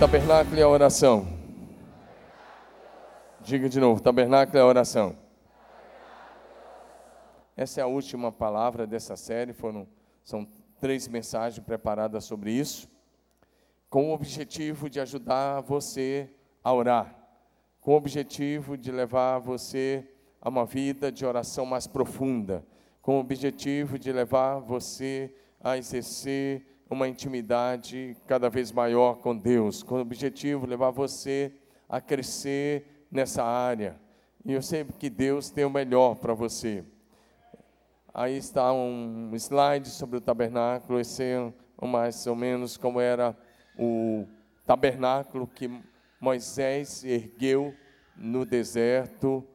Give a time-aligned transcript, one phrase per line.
[0.00, 1.28] tabernáculo e a oração.
[3.42, 5.14] Diga de novo: tabernáculo e a oração.
[7.54, 9.52] Essa é a última palavra dessa série.
[9.52, 9.86] Foram,
[10.24, 10.48] são
[10.80, 12.88] três mensagens preparadas sobre isso,
[13.90, 16.30] com o objetivo de ajudar você
[16.64, 17.14] a orar,
[17.78, 20.08] com o objetivo de levar você
[20.40, 22.64] a uma vida de oração mais profunda,
[23.02, 25.30] com o objetivo de levar você
[25.62, 31.52] a exercer uma intimidade cada vez maior com Deus, com o objetivo de levar você
[31.88, 33.96] a crescer nessa área.
[34.44, 36.84] E eu sei que Deus tem o melhor para você.
[38.12, 43.36] Aí está um slide sobre o tabernáculo, esse é mais ou menos como era
[43.78, 44.26] o
[44.66, 45.70] tabernáculo que
[46.20, 47.72] Moisés ergueu
[48.16, 49.46] no deserto.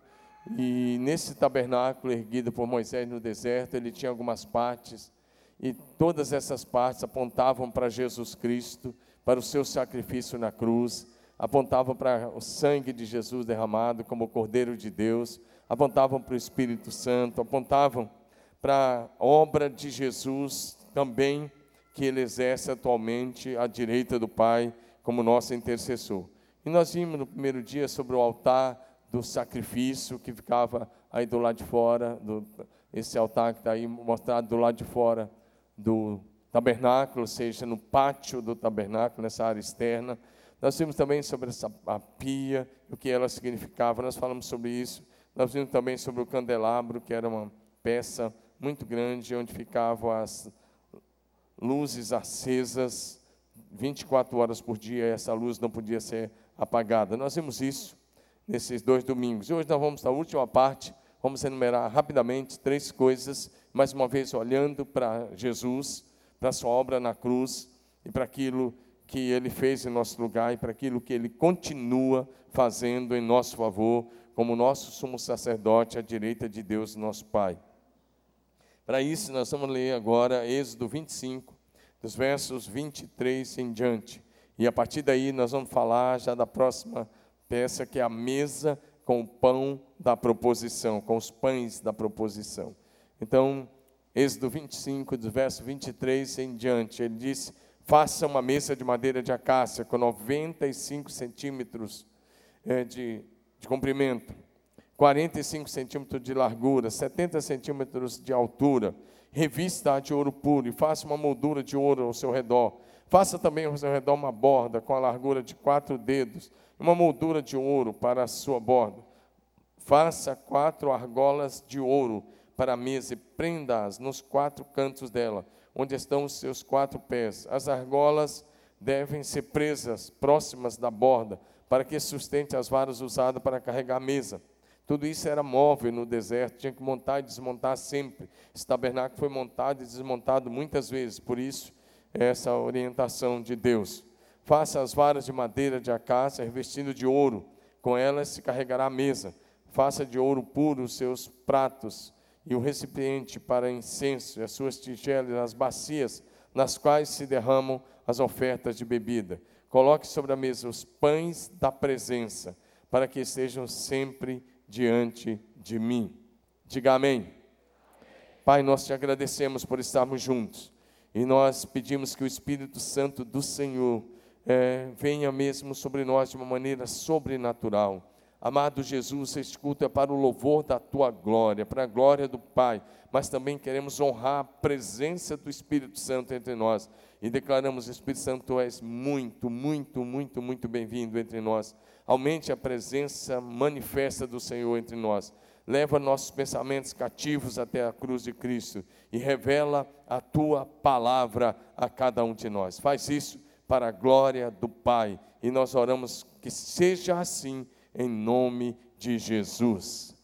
[0.58, 5.12] E nesse tabernáculo erguido por Moisés no deserto, ele tinha algumas partes
[5.60, 11.96] e todas essas partes apontavam para Jesus Cristo, para o seu sacrifício na cruz, apontavam
[11.96, 17.42] para o sangue de Jesus derramado como Cordeiro de Deus, apontavam para o Espírito Santo,
[17.42, 18.10] apontavam
[18.62, 21.52] para a obra de Jesus também
[21.94, 26.28] que ele exerce atualmente à direita do Pai como nosso intercessor.
[26.66, 28.82] E nós vimos no primeiro dia sobre o altar
[29.12, 32.46] do sacrifício que ficava aí do lado de fora, do,
[32.92, 35.30] esse altar que está aí mostrado do lado de fora
[35.78, 36.20] do
[36.52, 40.18] tabernáculo, seja, no pátio do tabernáculo, nessa área externa.
[40.62, 45.04] Nós vimos também sobre essa a pia, o que ela significava, nós falamos sobre isso.
[45.36, 47.52] Nós vimos também sobre o candelabro, que era uma
[47.84, 50.50] peça muito grande, onde ficavam as
[51.62, 53.26] luzes acesas
[53.72, 57.18] 24 horas por dia, essa luz não podia ser apagada.
[57.18, 57.98] Nós vimos isso
[58.48, 59.50] nesses dois domingos.
[59.50, 64.34] E hoje nós vamos à última parte, vamos enumerar rapidamente três coisas mais uma vez
[64.34, 66.06] olhando para Jesus,
[66.40, 67.70] para sua obra na cruz
[68.06, 68.74] e para aquilo
[69.06, 73.58] que ele fez em nosso lugar e para aquilo que ele continua fazendo em nosso
[73.58, 77.60] favor, como nosso sumo sacerdote à direita de Deus, nosso Pai.
[78.86, 81.54] Para isso, nós vamos ler agora Êxodo 25,
[82.02, 84.24] dos versos 23 em diante.
[84.58, 87.10] E a partir daí, nós vamos falar já da próxima
[87.50, 92.74] peça, que é a mesa com o pão da proposição, com os pães da proposição.
[93.20, 93.68] Então,
[94.14, 97.54] Êxodo 25, do verso 23 em diante, ele diz:
[97.84, 102.08] Faça uma mesa de madeira de acácia com 95 centímetros
[102.66, 103.22] é, de,
[103.60, 104.34] de comprimento,
[104.98, 108.96] 45 centímetros de largura, 70 centímetros de altura.
[109.32, 112.80] Revista de ouro puro e faça uma moldura de ouro ao seu redor.
[113.08, 116.50] Faça também ao seu redor uma borda com a largura de quatro dedos,
[116.80, 119.04] uma moldura de ouro para a sua borda.
[119.78, 122.24] Faça quatro argolas de ouro
[122.56, 127.48] para a mesa e prenda-as nos quatro cantos dela, onde estão os seus quatro pés.
[127.50, 128.46] As argolas
[128.80, 134.00] devem ser presas próximas da borda, para que sustente as varas usadas para carregar a
[134.00, 134.42] mesa.
[134.86, 138.30] Tudo isso era móvel no deserto, tinha que montar e desmontar sempre.
[138.54, 141.74] Esse tabernáculo foi montado e desmontado muitas vezes, por isso,
[142.14, 144.06] essa orientação de Deus.
[144.44, 147.50] Faça as varas de madeira de acácia, revestindo de ouro,
[147.82, 149.36] com elas se carregará a mesa.
[149.72, 152.14] Faça de ouro puro os seus pratos,
[152.46, 156.24] e o recipiente para incenso, e as suas tigelas, as bacias
[156.54, 159.42] nas quais se derramam as ofertas de bebida.
[159.68, 162.56] Coloque sobre a mesa os pães da presença,
[162.90, 166.16] para que estejam sempre diante de mim.
[166.66, 167.34] Diga amém.
[168.46, 170.72] Pai, nós te agradecemos por estarmos juntos
[171.14, 174.06] e nós pedimos que o Espírito Santo do Senhor
[174.46, 178.15] é, venha mesmo sobre nós de uma maneira sobrenatural
[178.46, 182.38] Amado Jesus, este culto é para o louvor da tua glória, para a glória do
[182.38, 182.80] Pai,
[183.12, 186.88] mas também queremos honrar a presença do Espírito Santo entre nós
[187.20, 191.76] e declaramos: Espírito Santo, tu és muito, muito, muito, muito bem-vindo entre nós.
[192.06, 195.34] Aumente a presença manifesta do Senhor entre nós.
[195.66, 201.90] Leva nossos pensamentos cativos até a cruz de Cristo e revela a tua palavra a
[201.90, 202.80] cada um de nós.
[202.80, 207.66] Faz isso para a glória do Pai e nós oramos que seja assim
[207.96, 210.16] em nome de Jesus.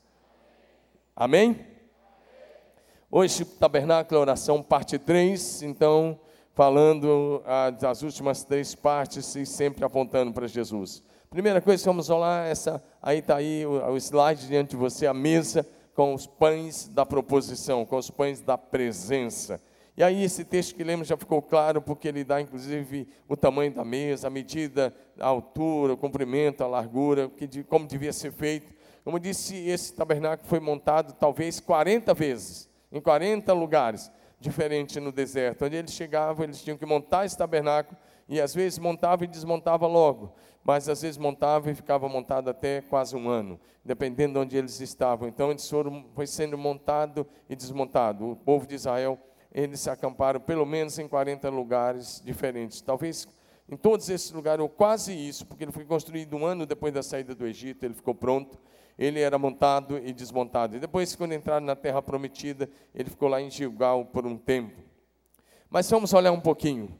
[1.15, 1.65] Amém?
[3.09, 6.19] Hoje, tabernáculo, oração, parte 3, então,
[6.53, 11.03] falando ah, das últimas três partes e sempre apontando para Jesus.
[11.29, 15.13] Primeira coisa, vamos olhar essa, aí está aí o, o slide diante de você, a
[15.13, 19.61] mesa com os pães da proposição, com os pães da presença.
[20.01, 23.71] E aí esse texto que lemos já ficou claro, porque ele dá inclusive o tamanho
[23.71, 27.29] da mesa, a medida, a altura, o comprimento, a largura,
[27.69, 28.73] como devia ser feito.
[29.03, 35.65] Como disse, esse tabernáculo foi montado talvez 40 vezes, em 40 lugares diferentes no deserto.
[35.65, 37.95] Onde eles chegavam, eles tinham que montar esse tabernáculo
[38.27, 40.33] e às vezes montava e desmontava logo,
[40.63, 44.81] mas às vezes montava e ficava montado até quase um ano, dependendo de onde eles
[44.81, 45.27] estavam.
[45.27, 48.31] Então eles foram foi sendo montado e desmontado.
[48.31, 49.19] O povo de Israel
[49.53, 52.81] eles se acamparam pelo menos em 40 lugares diferentes.
[52.81, 53.27] Talvez
[53.69, 57.01] em todos esses lugares, ou quase isso, porque ele foi construído um ano depois da
[57.01, 58.59] saída do Egito, ele ficou pronto.
[58.99, 60.75] Ele era montado e desmontado.
[60.75, 64.77] E depois, quando entraram na terra prometida, ele ficou lá em Gilgal por um tempo.
[65.69, 66.93] Mas vamos olhar um pouquinho.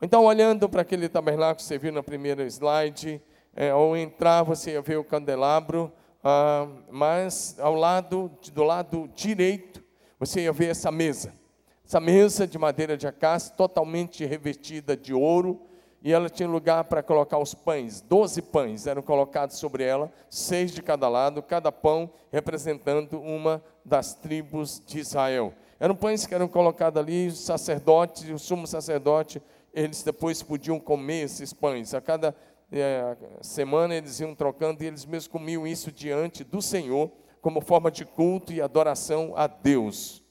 [0.00, 3.20] Então, olhando para aquele tabernáculo que você viu na primeira slide,
[3.54, 5.92] é, ao entrar você ia ver o candelabro,
[6.22, 9.82] ah, mas ao lado, do lado direito,
[10.18, 11.34] você ia ver essa mesa.
[11.88, 15.58] Essa mesa de madeira de acácia, totalmente revestida de ouro,
[16.02, 18.02] e ela tinha lugar para colocar os pães.
[18.02, 24.12] Doze pães eram colocados sobre ela, seis de cada lado, cada pão representando uma das
[24.12, 25.54] tribos de Israel.
[25.80, 29.40] Eram pães que eram colocados ali, os sacerdotes, o sumo sacerdote
[29.72, 31.94] eles depois podiam comer esses pães.
[31.94, 32.36] A cada
[32.70, 37.90] é, semana eles iam trocando e eles mesmos comiam isso diante do Senhor, como forma
[37.90, 40.22] de culto e adoração a Deus.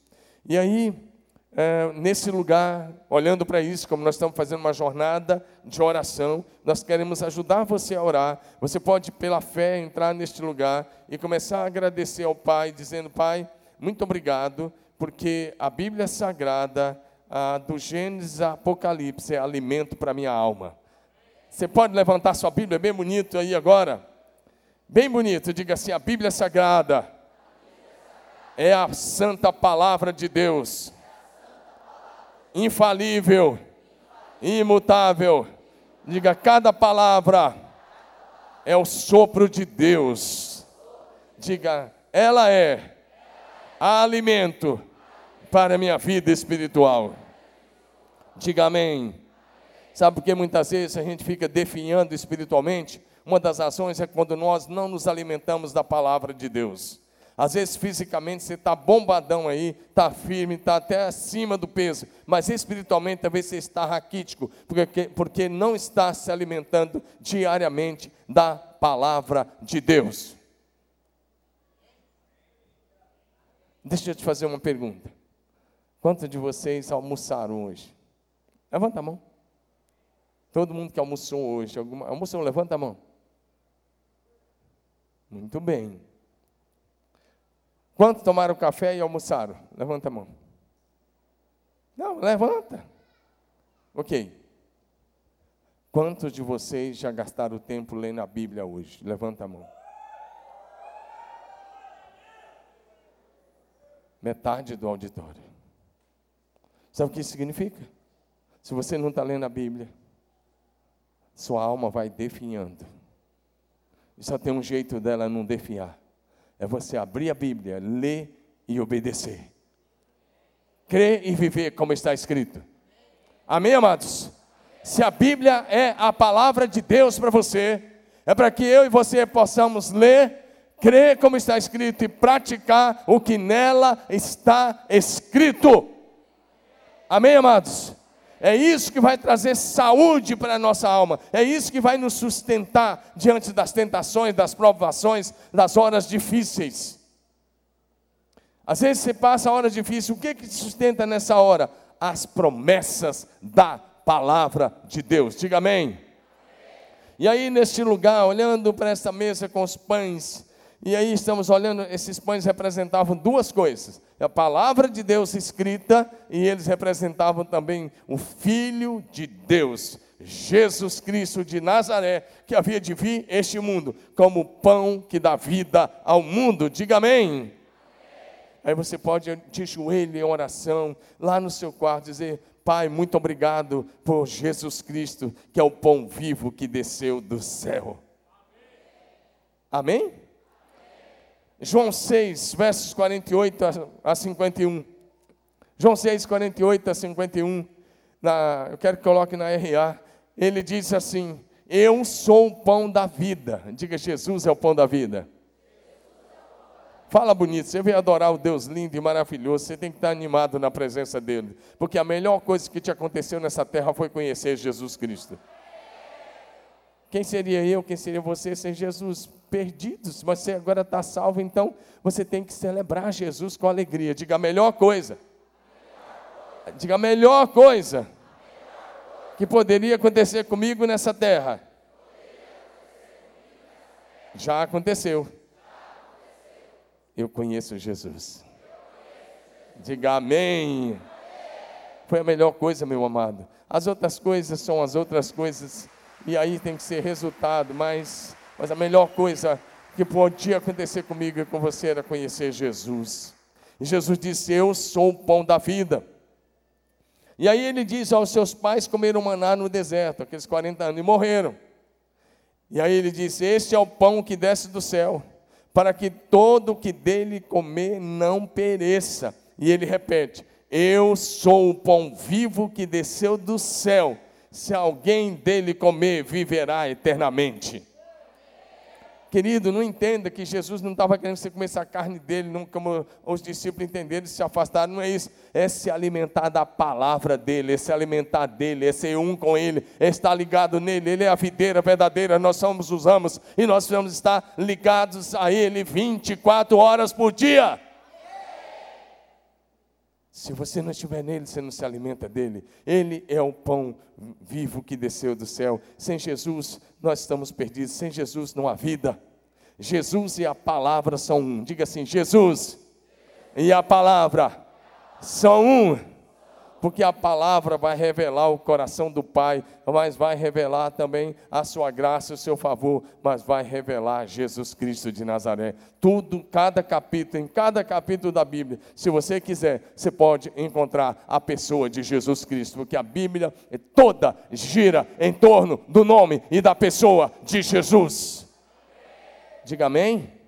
[0.48, 1.07] E aí,
[1.56, 6.82] é, nesse lugar, olhando para isso, como nós estamos fazendo uma jornada de oração, nós
[6.82, 8.40] queremos ajudar você a orar.
[8.60, 13.48] Você pode, pela fé, entrar neste lugar e começar a agradecer ao Pai, dizendo: Pai,
[13.78, 17.00] muito obrigado, porque a Bíblia Sagrada
[17.30, 20.76] ah, do Gênesis a Apocalipse é alimento para minha alma.
[21.48, 24.06] Você pode levantar sua Bíblia bem bonito aí agora?
[24.88, 27.08] Bem bonito, diga assim: a Bíblia Sagrada
[28.56, 30.92] é a santa palavra de Deus,
[32.64, 33.58] infalível,
[34.42, 35.46] imutável.
[36.06, 37.54] Diga, cada palavra
[38.64, 40.66] é o sopro de Deus.
[41.38, 42.96] Diga, ela é
[43.78, 44.80] alimento
[45.50, 47.14] para a minha vida espiritual.
[48.36, 49.14] Diga amém.
[49.94, 53.02] Sabe por que muitas vezes a gente fica definhando espiritualmente?
[53.24, 57.00] Uma das razões é quando nós não nos alimentamos da palavra de Deus.
[57.38, 62.48] Às vezes, fisicamente, você está bombadão aí, está firme, está até acima do peso, mas
[62.48, 69.80] espiritualmente, talvez você está raquítico, porque, porque não está se alimentando diariamente da palavra de
[69.80, 70.36] Deus.
[73.84, 75.08] Deixa eu te fazer uma pergunta.
[76.00, 77.94] Quantos de vocês almoçaram hoje?
[78.70, 79.22] Levanta a mão.
[80.52, 82.96] Todo mundo que almoçou hoje, alguma, almoçou, levanta a mão.
[85.30, 86.07] Muito bem.
[87.98, 89.58] Quantos tomaram café e almoçaram?
[89.76, 90.28] Levanta a mão.
[91.96, 92.84] Não, levanta.
[93.92, 94.40] Ok.
[95.90, 99.02] Quantos de vocês já gastaram tempo lendo a Bíblia hoje?
[99.02, 99.68] Levanta a mão.
[104.22, 105.42] Metade do auditório.
[106.92, 107.80] Sabe o que isso significa?
[108.62, 109.88] Se você não está lendo a Bíblia,
[111.34, 112.86] sua alma vai definhando.
[114.16, 115.97] E só tem um jeito dela não definhar.
[116.58, 118.34] É você abrir a Bíblia, ler
[118.66, 119.52] e obedecer.
[120.88, 122.62] Crer e viver como está escrito.
[123.46, 124.30] Amém, amados?
[124.82, 127.82] Se a Bíblia é a palavra de Deus para você,
[128.24, 133.20] é para que eu e você possamos ler, crer como está escrito e praticar o
[133.20, 135.88] que nela está escrito.
[137.08, 137.97] Amém, amados?
[138.40, 141.18] É isso que vai trazer saúde para a nossa alma.
[141.32, 146.98] É isso que vai nos sustentar diante das tentações, das provações, das horas difíceis.
[148.66, 151.70] Às vezes você passa horas difíceis, o que que te sustenta nessa hora?
[152.00, 155.36] As promessas da palavra de Deus.
[155.36, 155.98] Diga amém.
[157.18, 160.46] E aí, neste lugar, olhando para essa mesa com os pães,
[160.84, 166.46] e aí estamos olhando, esses pães representavam duas coisas: a palavra de Deus escrita, e
[166.46, 173.24] eles representavam também o Filho de Deus, Jesus Cristo de Nazaré, que havia de vir
[173.28, 176.68] este mundo como pão que dá vida ao mundo.
[176.68, 177.52] Diga amém.
[178.64, 183.86] Aí você pode de joelho em oração, lá no seu quarto, dizer: Pai, muito obrigado
[184.04, 188.02] por Jesus Cristo, que é o pão vivo que desceu do céu.
[189.70, 190.02] Amém?
[190.02, 190.27] Amém?
[191.60, 193.64] João 6, versos 48
[194.04, 194.84] a 51.
[195.76, 197.66] João 6, 48 a 51.
[198.22, 199.98] Na, eu quero que coloque na RA.
[200.36, 203.62] Ele diz assim: Eu sou o pão da vida.
[203.72, 205.28] Diga, Jesus é o pão da vida.
[207.10, 210.58] Fala bonito, você veio adorar o Deus lindo e maravilhoso, você tem que estar animado
[210.58, 214.94] na presença dele, porque a melhor coisa que te aconteceu nessa terra foi conhecer Jesus
[214.94, 215.38] Cristo.
[217.10, 219.26] Quem seria eu, quem seria você sem Jesus?
[219.50, 224.14] Perdidos, você agora está salvo, então você tem que celebrar Jesus com alegria.
[224.14, 225.18] Diga a melhor coisa.
[226.76, 228.06] Diga a melhor coisa
[229.38, 231.62] que poderia acontecer comigo nessa terra.
[234.34, 235.26] Já aconteceu.
[237.16, 238.44] Eu conheço Jesus.
[239.76, 241.00] Diga amém.
[242.06, 243.46] Foi a melhor coisa, meu amado.
[243.68, 245.88] As outras coisas são as outras coisas,
[246.28, 249.58] e aí tem que ser resultado, mas, mas a melhor coisa
[249.96, 253.32] que podia acontecer comigo e com você era conhecer Jesus.
[253.80, 256.04] E Jesus disse: Eu sou o pão da vida.
[257.38, 261.02] E aí ele diz aos seus pais comeram maná no deserto, aqueles 40 anos, e
[261.02, 261.56] morreram.
[262.70, 265.22] E aí ele disse: Este é o pão que desce do céu,
[265.72, 269.34] para que todo que dele comer não pereça.
[269.58, 274.18] E ele repete: Eu sou o pão vivo que desceu do céu.
[274.50, 277.86] Se alguém dele comer, viverá eternamente.
[279.30, 282.64] Querido, não entenda que Jesus não estava querendo que você comesse a carne dele, não,
[282.64, 285.30] como os discípulos entenderam e se afastaram, não é isso.
[285.52, 289.84] É se alimentar da palavra dele, é se alimentar dele, é ser um com ele,
[290.00, 291.10] é estar ligado nele.
[291.10, 295.52] Ele é a videira verdadeira, nós somos os ramos e nós precisamos estar ligados a
[295.52, 297.78] ele 24 horas por dia.
[300.38, 302.64] Se você não estiver nele, você não se alimenta dele.
[302.86, 303.96] Ele é o pão
[304.40, 305.80] vivo que desceu do céu.
[305.96, 307.90] Sem Jesus, nós estamos perdidos.
[307.90, 309.20] Sem Jesus, não há vida.
[309.80, 311.64] Jesus e a palavra são um.
[311.64, 312.78] Diga assim: Jesus
[313.56, 314.64] e a palavra
[315.20, 315.98] são um
[316.80, 321.90] porque a palavra vai revelar o coração do Pai, mas vai revelar também a sua
[321.90, 325.74] graça, o seu favor, mas vai revelar Jesus Cristo de Nazaré.
[326.00, 331.40] Tudo, cada capítulo, em cada capítulo da Bíblia, se você quiser, você pode encontrar a
[331.40, 333.52] pessoa de Jesus Cristo, porque a Bíblia
[333.94, 338.46] toda gira em torno do nome e da pessoa de Jesus.
[339.64, 340.38] Diga amém.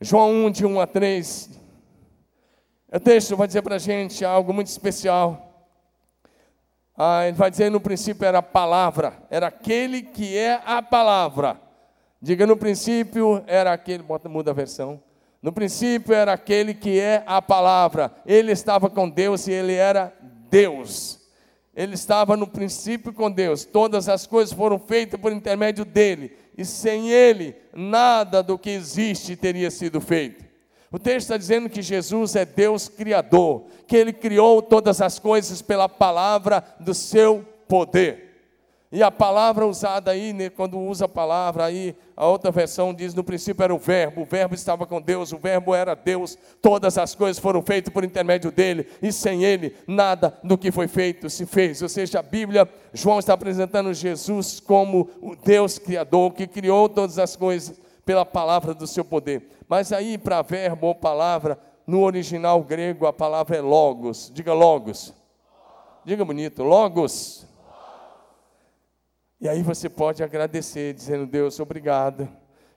[0.00, 1.61] João 1, de 1 a 3,
[2.92, 5.66] o texto vai dizer para a gente algo muito especial.
[6.96, 11.60] Ah, ele vai dizer: no princípio era a palavra, era aquele que é a palavra.
[12.20, 15.02] Diga: no princípio era aquele, bota, muda a versão.
[15.40, 18.12] No princípio era aquele que é a palavra.
[18.24, 20.14] Ele estava com Deus e ele era
[20.48, 21.20] Deus.
[21.74, 23.64] Ele estava no princípio com Deus.
[23.64, 26.36] Todas as coisas foram feitas por intermédio dele.
[26.56, 30.51] E sem ele, nada do que existe teria sido feito.
[30.92, 35.62] O texto está dizendo que Jesus é Deus Criador, que Ele criou todas as coisas
[35.62, 38.30] pela palavra do seu poder.
[38.94, 43.14] E a palavra usada aí, né, quando usa a palavra aí, a outra versão diz:
[43.14, 46.98] no princípio era o Verbo, o Verbo estava com Deus, o Verbo era Deus, todas
[46.98, 51.30] as coisas foram feitas por intermédio dele, e sem ele, nada do que foi feito
[51.30, 51.80] se fez.
[51.80, 57.18] Ou seja, a Bíblia, João está apresentando Jesus como o Deus Criador, que criou todas
[57.18, 59.48] as coisas pela palavra do seu poder.
[59.68, 64.30] Mas aí, para verbo ou palavra, no original grego a palavra é logos.
[64.32, 65.12] Diga logos.
[66.04, 67.46] Diga bonito, logos.
[69.40, 72.28] E aí você pode agradecer, dizendo: Deus, obrigado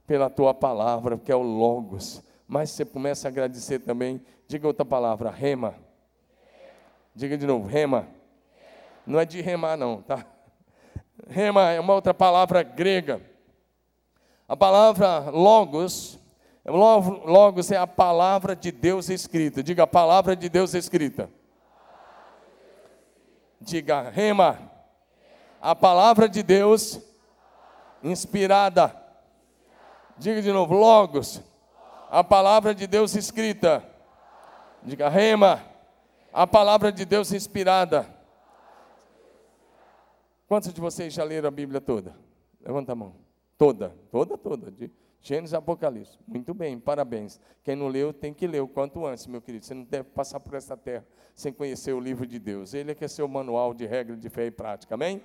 [0.07, 2.21] pela tua palavra, que é o logos.
[2.47, 5.75] Mas você começa a agradecer também, diga outra palavra, rema.
[7.15, 8.07] Diga de novo, rema.
[9.05, 10.25] Não é de remar, não, tá?
[11.27, 13.21] Rema é uma outra palavra grega
[14.47, 16.19] a palavra logos,
[16.65, 19.63] logos é a palavra de Deus escrita.
[19.63, 21.29] Diga a palavra de Deus escrita.
[23.59, 24.71] Diga rema.
[25.61, 27.01] A palavra de Deus
[28.03, 28.95] inspirada.
[30.17, 31.41] Diga de novo, logos.
[32.11, 33.83] A palavra de Deus escrita.
[34.83, 35.63] Diga rema.
[36.31, 38.07] A palavra de Deus inspirada.
[40.47, 42.15] Quantos de vocês já leram a Bíblia toda?
[42.61, 43.24] Levanta a mão.
[43.57, 44.71] Toda, toda, toda.
[44.71, 46.19] De Gênesis e Apocalipse.
[46.27, 47.39] Muito bem, parabéns.
[47.63, 49.65] Quem não leu, tem que ler o quanto antes, meu querido.
[49.65, 52.73] Você não deve passar por essa terra sem conhecer o livro de Deus.
[52.73, 54.95] Ele é que é seu manual de regra de fé e prática.
[54.95, 55.21] Amém?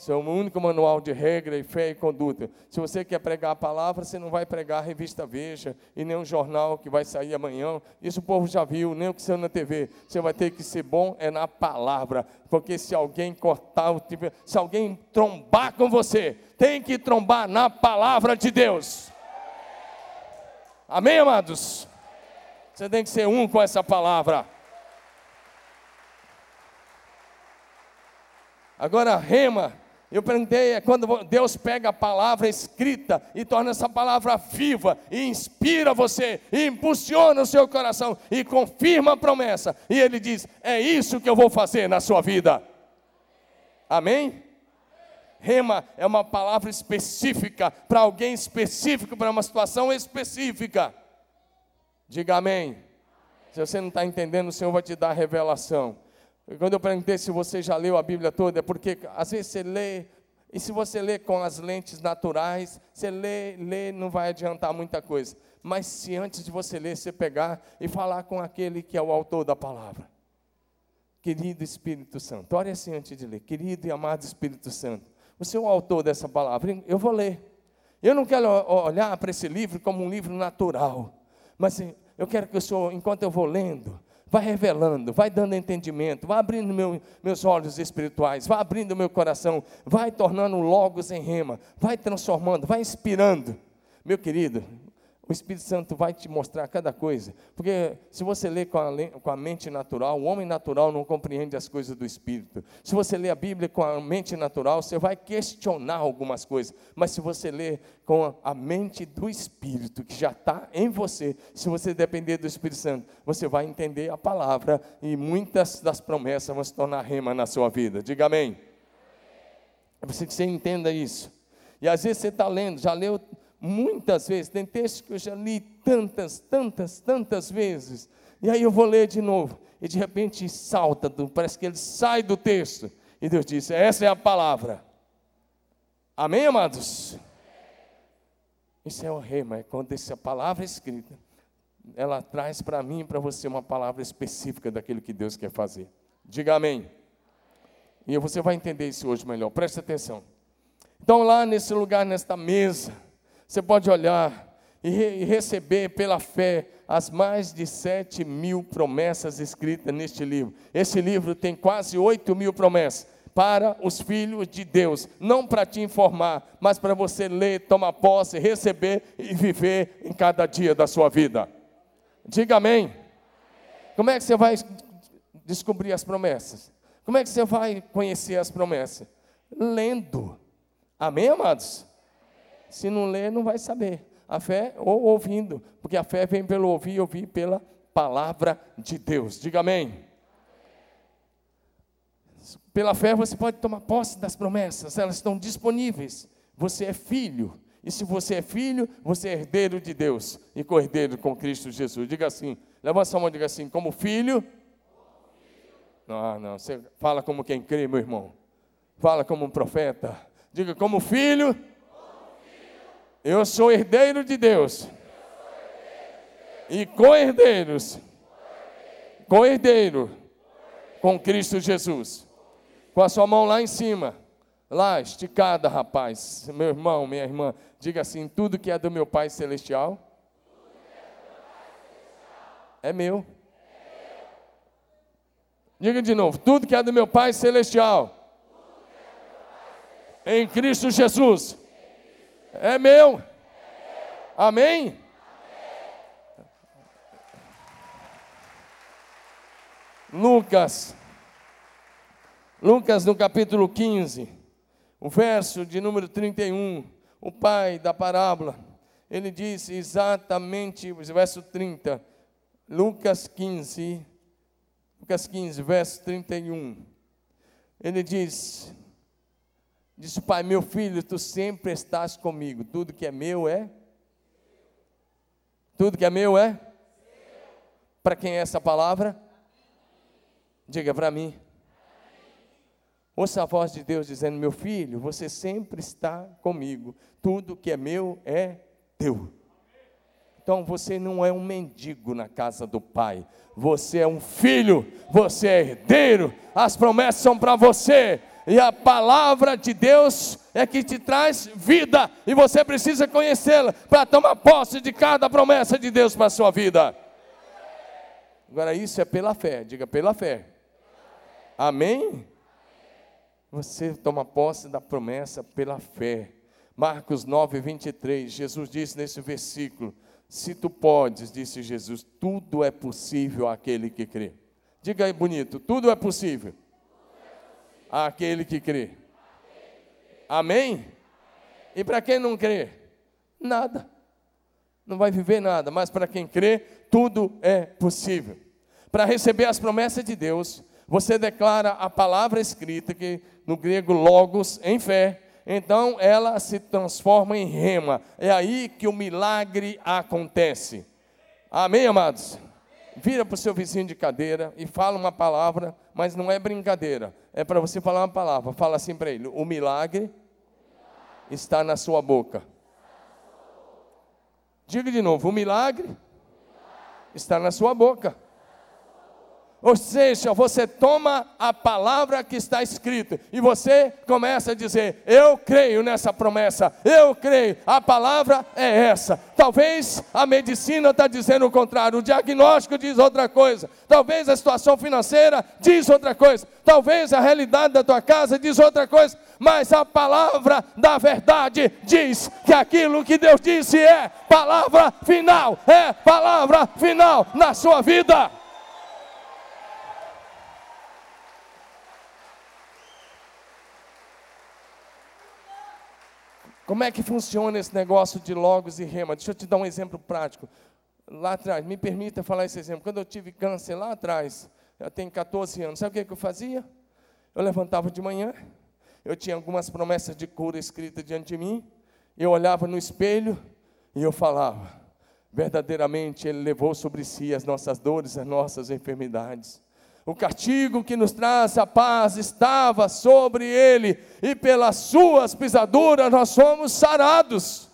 [0.00, 2.50] Seu único manual de regra e fé e conduta.
[2.70, 6.16] Se você quer pregar a palavra, você não vai pregar a revista Veja e nem
[6.16, 7.82] um jornal que vai sair amanhã.
[8.00, 9.90] Isso o povo já viu, nem o que saiu na TV.
[10.08, 12.26] Você vai ter que ser bom é na palavra.
[12.48, 13.94] Porque se alguém cortar,
[14.46, 19.12] se alguém trombar com você, tem que trombar na palavra de Deus.
[20.88, 21.86] Amém, amados?
[22.72, 24.46] Você tem que ser um com essa palavra.
[28.78, 29.78] Agora, rema
[30.12, 35.22] eu perguntei, é quando Deus pega a palavra escrita e torna essa palavra viva e
[35.22, 39.76] inspira você, e impulsiona o seu coração e confirma a promessa.
[39.88, 42.60] E ele diz: É isso que eu vou fazer na sua vida.
[43.88, 44.42] Amém?
[45.38, 50.92] Rema é uma palavra específica para alguém específico, para uma situação específica.
[52.08, 52.76] Diga amém.
[53.52, 55.96] Se você não está entendendo, o Senhor vai te dar revelação.
[56.58, 59.62] Quando eu perguntei se você já leu a Bíblia toda, é porque às vezes você
[59.62, 60.06] lê,
[60.52, 65.00] e se você lê com as lentes naturais, você lê, lê, não vai adiantar muita
[65.00, 65.36] coisa.
[65.62, 69.12] Mas se antes de você ler, você pegar e falar com aquele que é o
[69.12, 70.10] autor da palavra.
[71.22, 73.40] Querido Espírito Santo, ore assim antes de ler.
[73.40, 75.04] Querido e amado Espírito Santo,
[75.38, 77.46] você é o autor dessa palavra, eu vou ler.
[78.02, 81.14] Eu não quero olhar para esse livro como um livro natural,
[81.58, 81.78] mas
[82.16, 86.38] eu quero que o Senhor, enquanto eu vou lendo, vai revelando, vai dando entendimento, vai
[86.38, 91.98] abrindo meu, meus olhos espirituais, vai abrindo meu coração, vai tornando logos em rema, vai
[91.98, 93.56] transformando, vai inspirando.
[94.04, 94.62] Meu querido,
[95.30, 97.32] o Espírito Santo vai te mostrar cada coisa.
[97.54, 101.56] Porque se você lê com a, com a, mente natural, o homem natural não compreende
[101.56, 102.64] as coisas do Espírito.
[102.82, 106.74] Se você lê a Bíblia com a mente natural, você vai questionar algumas coisas.
[106.96, 111.68] Mas se você lê com a mente do Espírito, que já está em você, se
[111.68, 116.64] você depender do Espírito Santo, você vai entender a palavra e muitas das promessas vão
[116.64, 118.02] se tornar rema na sua vida.
[118.02, 118.58] Diga amém.
[120.02, 121.32] É preciso que você entenda isso.
[121.80, 123.20] E às vezes você está lendo, já leu
[123.60, 128.08] muitas vezes, tem textos que eu já li tantas, tantas, tantas vezes,
[128.40, 132.22] e aí eu vou ler de novo, e de repente salta, parece que ele sai
[132.22, 132.90] do texto,
[133.20, 134.82] e Deus disse: Essa é a palavra.
[136.16, 137.18] Amém, amados?
[138.84, 141.18] Isso é o rema, é quando essa palavra é escrita,
[141.94, 145.88] ela traz para mim e para você uma palavra específica daquilo que Deus quer fazer.
[146.24, 146.90] Diga amém.
[148.06, 150.22] E você vai entender isso hoje melhor, preste atenção.
[151.02, 152.92] Então, lá nesse lugar, nesta mesa,
[153.50, 159.92] você pode olhar e, re receber pela fé as mais de sete mil promessas escritas
[159.92, 160.54] neste livro.
[160.72, 165.80] Esse livro tem quase oito mil promessas para os filhos de Deus, não para te
[165.80, 171.08] informar, mas para você ler, tomar posse, receber e viver em cada dia da sua
[171.08, 171.48] vida.
[172.24, 172.94] Diga amém.
[173.96, 174.54] Como é que você vai
[175.44, 176.70] descobrir as promessas?
[177.04, 179.08] Como é que você vai conhecer as promessas?
[179.50, 180.38] Lendo.
[180.96, 181.89] Amém, amados?
[182.70, 184.06] Se não ler, não vai saber.
[184.28, 187.60] A fé ou ouvindo, porque a fé vem pelo ouvir e ouvir pela
[187.92, 189.40] palavra de Deus.
[189.40, 190.04] Diga amém.
[192.72, 196.28] Pela fé você pode tomar posse das promessas, elas estão disponíveis.
[196.56, 201.16] Você é filho, e se você é filho, você é herdeiro de Deus e co-herdeiro
[201.18, 202.08] com Cristo Jesus.
[202.08, 204.44] Diga assim, levanta sua mão e diga assim: como filho.
[206.06, 208.34] Não, não, você fala como quem crê, meu irmão.
[208.98, 210.16] Fala como um profeta.
[210.52, 211.56] Diga como filho
[213.22, 214.88] eu sou herdeiro de Deus.
[216.68, 217.98] E co-herdeiros.
[219.28, 220.10] Co-herdeiro.
[221.00, 222.26] Com Cristo Jesus.
[222.94, 224.14] Com a sua mão lá em cima.
[224.70, 226.48] Lá, esticada, rapaz.
[226.54, 227.54] Meu irmão, minha irmã.
[227.78, 229.98] Diga assim: tudo que é do meu Pai Celestial.
[232.82, 233.26] É meu.
[235.78, 238.16] Diga de novo: tudo que é do meu Pai Celestial.
[240.24, 241.58] Em Cristo Jesus
[242.54, 243.22] é meu.
[244.36, 244.98] Amém?
[250.12, 250.94] Lucas,
[252.60, 254.28] Lucas no capítulo 15,
[254.98, 256.84] o verso de número 31,
[257.20, 258.58] o pai da parábola,
[259.08, 262.04] ele disse exatamente, verso 30,
[262.68, 264.04] Lucas 15,
[265.00, 266.84] Lucas 15, verso 31,
[267.80, 268.74] ele diz:
[270.00, 272.64] Disse pai: Meu filho, tu sempre estás comigo.
[272.64, 273.68] Tudo que é meu é?
[275.76, 276.58] Tudo que é meu é?
[278.02, 279.14] Para quem é essa palavra?
[280.66, 281.38] Diga para mim.
[283.14, 286.96] Ouça a voz de Deus dizendo: Meu filho, você sempre está comigo.
[287.20, 288.56] Tudo que é meu é
[288.96, 289.30] teu.
[290.42, 293.26] Então você não é um mendigo na casa do Pai.
[293.54, 296.34] Você é um filho, você é herdeiro.
[296.54, 302.10] As promessas são para você e a palavra de Deus é que te traz vida,
[302.26, 306.50] e você precisa conhecê-la para tomar posse de cada promessa de Deus para a sua
[306.50, 306.92] vida.
[308.50, 310.46] Agora, isso é pela fé, diga pela fé.
[311.56, 312.26] Amém?
[313.52, 316.32] Você toma posse da promessa pela fé.
[316.74, 319.94] Marcos 9, 23, Jesus disse nesse versículo:
[320.28, 324.32] Se tu podes, disse Jesus, tudo é possível àquele que crê.
[324.82, 326.52] Diga aí bonito: tudo é possível
[327.90, 328.90] àquele que crê.
[330.28, 330.86] Amém?
[331.74, 332.68] E para quem não crê?
[333.40, 333.88] Nada.
[334.86, 336.58] Não vai viver nada, mas para quem crê,
[336.90, 338.36] tudo é possível.
[338.90, 344.58] Para receber as promessas de Deus, você declara a palavra escrita, que no grego logos,
[344.62, 348.00] em fé, então ela se transforma em rema.
[348.18, 350.84] É aí que o milagre acontece.
[351.50, 352.38] Amém, amados?
[352.96, 357.14] vira para o seu vizinho de cadeira e fala uma palavra, mas não é brincadeira,
[357.32, 358.52] é para você falar uma palavra.
[358.52, 360.12] Fala assim para ele: o milagre
[361.30, 362.42] está na sua boca.
[364.66, 365.96] Diga de novo: o milagre
[367.14, 368.16] está na sua boca.
[369.62, 375.36] Ou seja, você toma a palavra que está escrita e você começa a dizer: Eu
[375.36, 379.20] creio nessa promessa, eu creio, a palavra é essa.
[379.36, 384.78] Talvez a medicina está dizendo o contrário, o diagnóstico diz outra coisa, talvez a situação
[384.78, 389.84] financeira diz outra coisa, talvez a realidade da tua casa diz outra coisa, mas a
[389.84, 397.26] palavra da verdade diz que aquilo que Deus disse é palavra final, é palavra final
[397.34, 398.39] na sua vida.
[406.70, 409.16] Como é que funciona esse negócio de logos e rema?
[409.16, 410.48] Deixa eu te dar um exemplo prático.
[411.04, 412.84] Lá atrás, me permita falar esse exemplo.
[412.84, 416.64] Quando eu tive câncer lá atrás, eu tenho 14 anos, sabe o que eu fazia?
[417.34, 418.32] Eu levantava de manhã,
[419.04, 421.68] eu tinha algumas promessas de cura escritas diante de mim,
[422.16, 423.36] eu olhava no espelho
[423.92, 424.70] e eu falava:
[425.32, 429.60] verdadeiramente Ele levou sobre si as nossas dores, as nossas enfermidades.
[430.06, 436.30] O castigo que nos traz a paz estava sobre ele, e pelas suas pisaduras nós
[436.30, 437.68] somos sarados.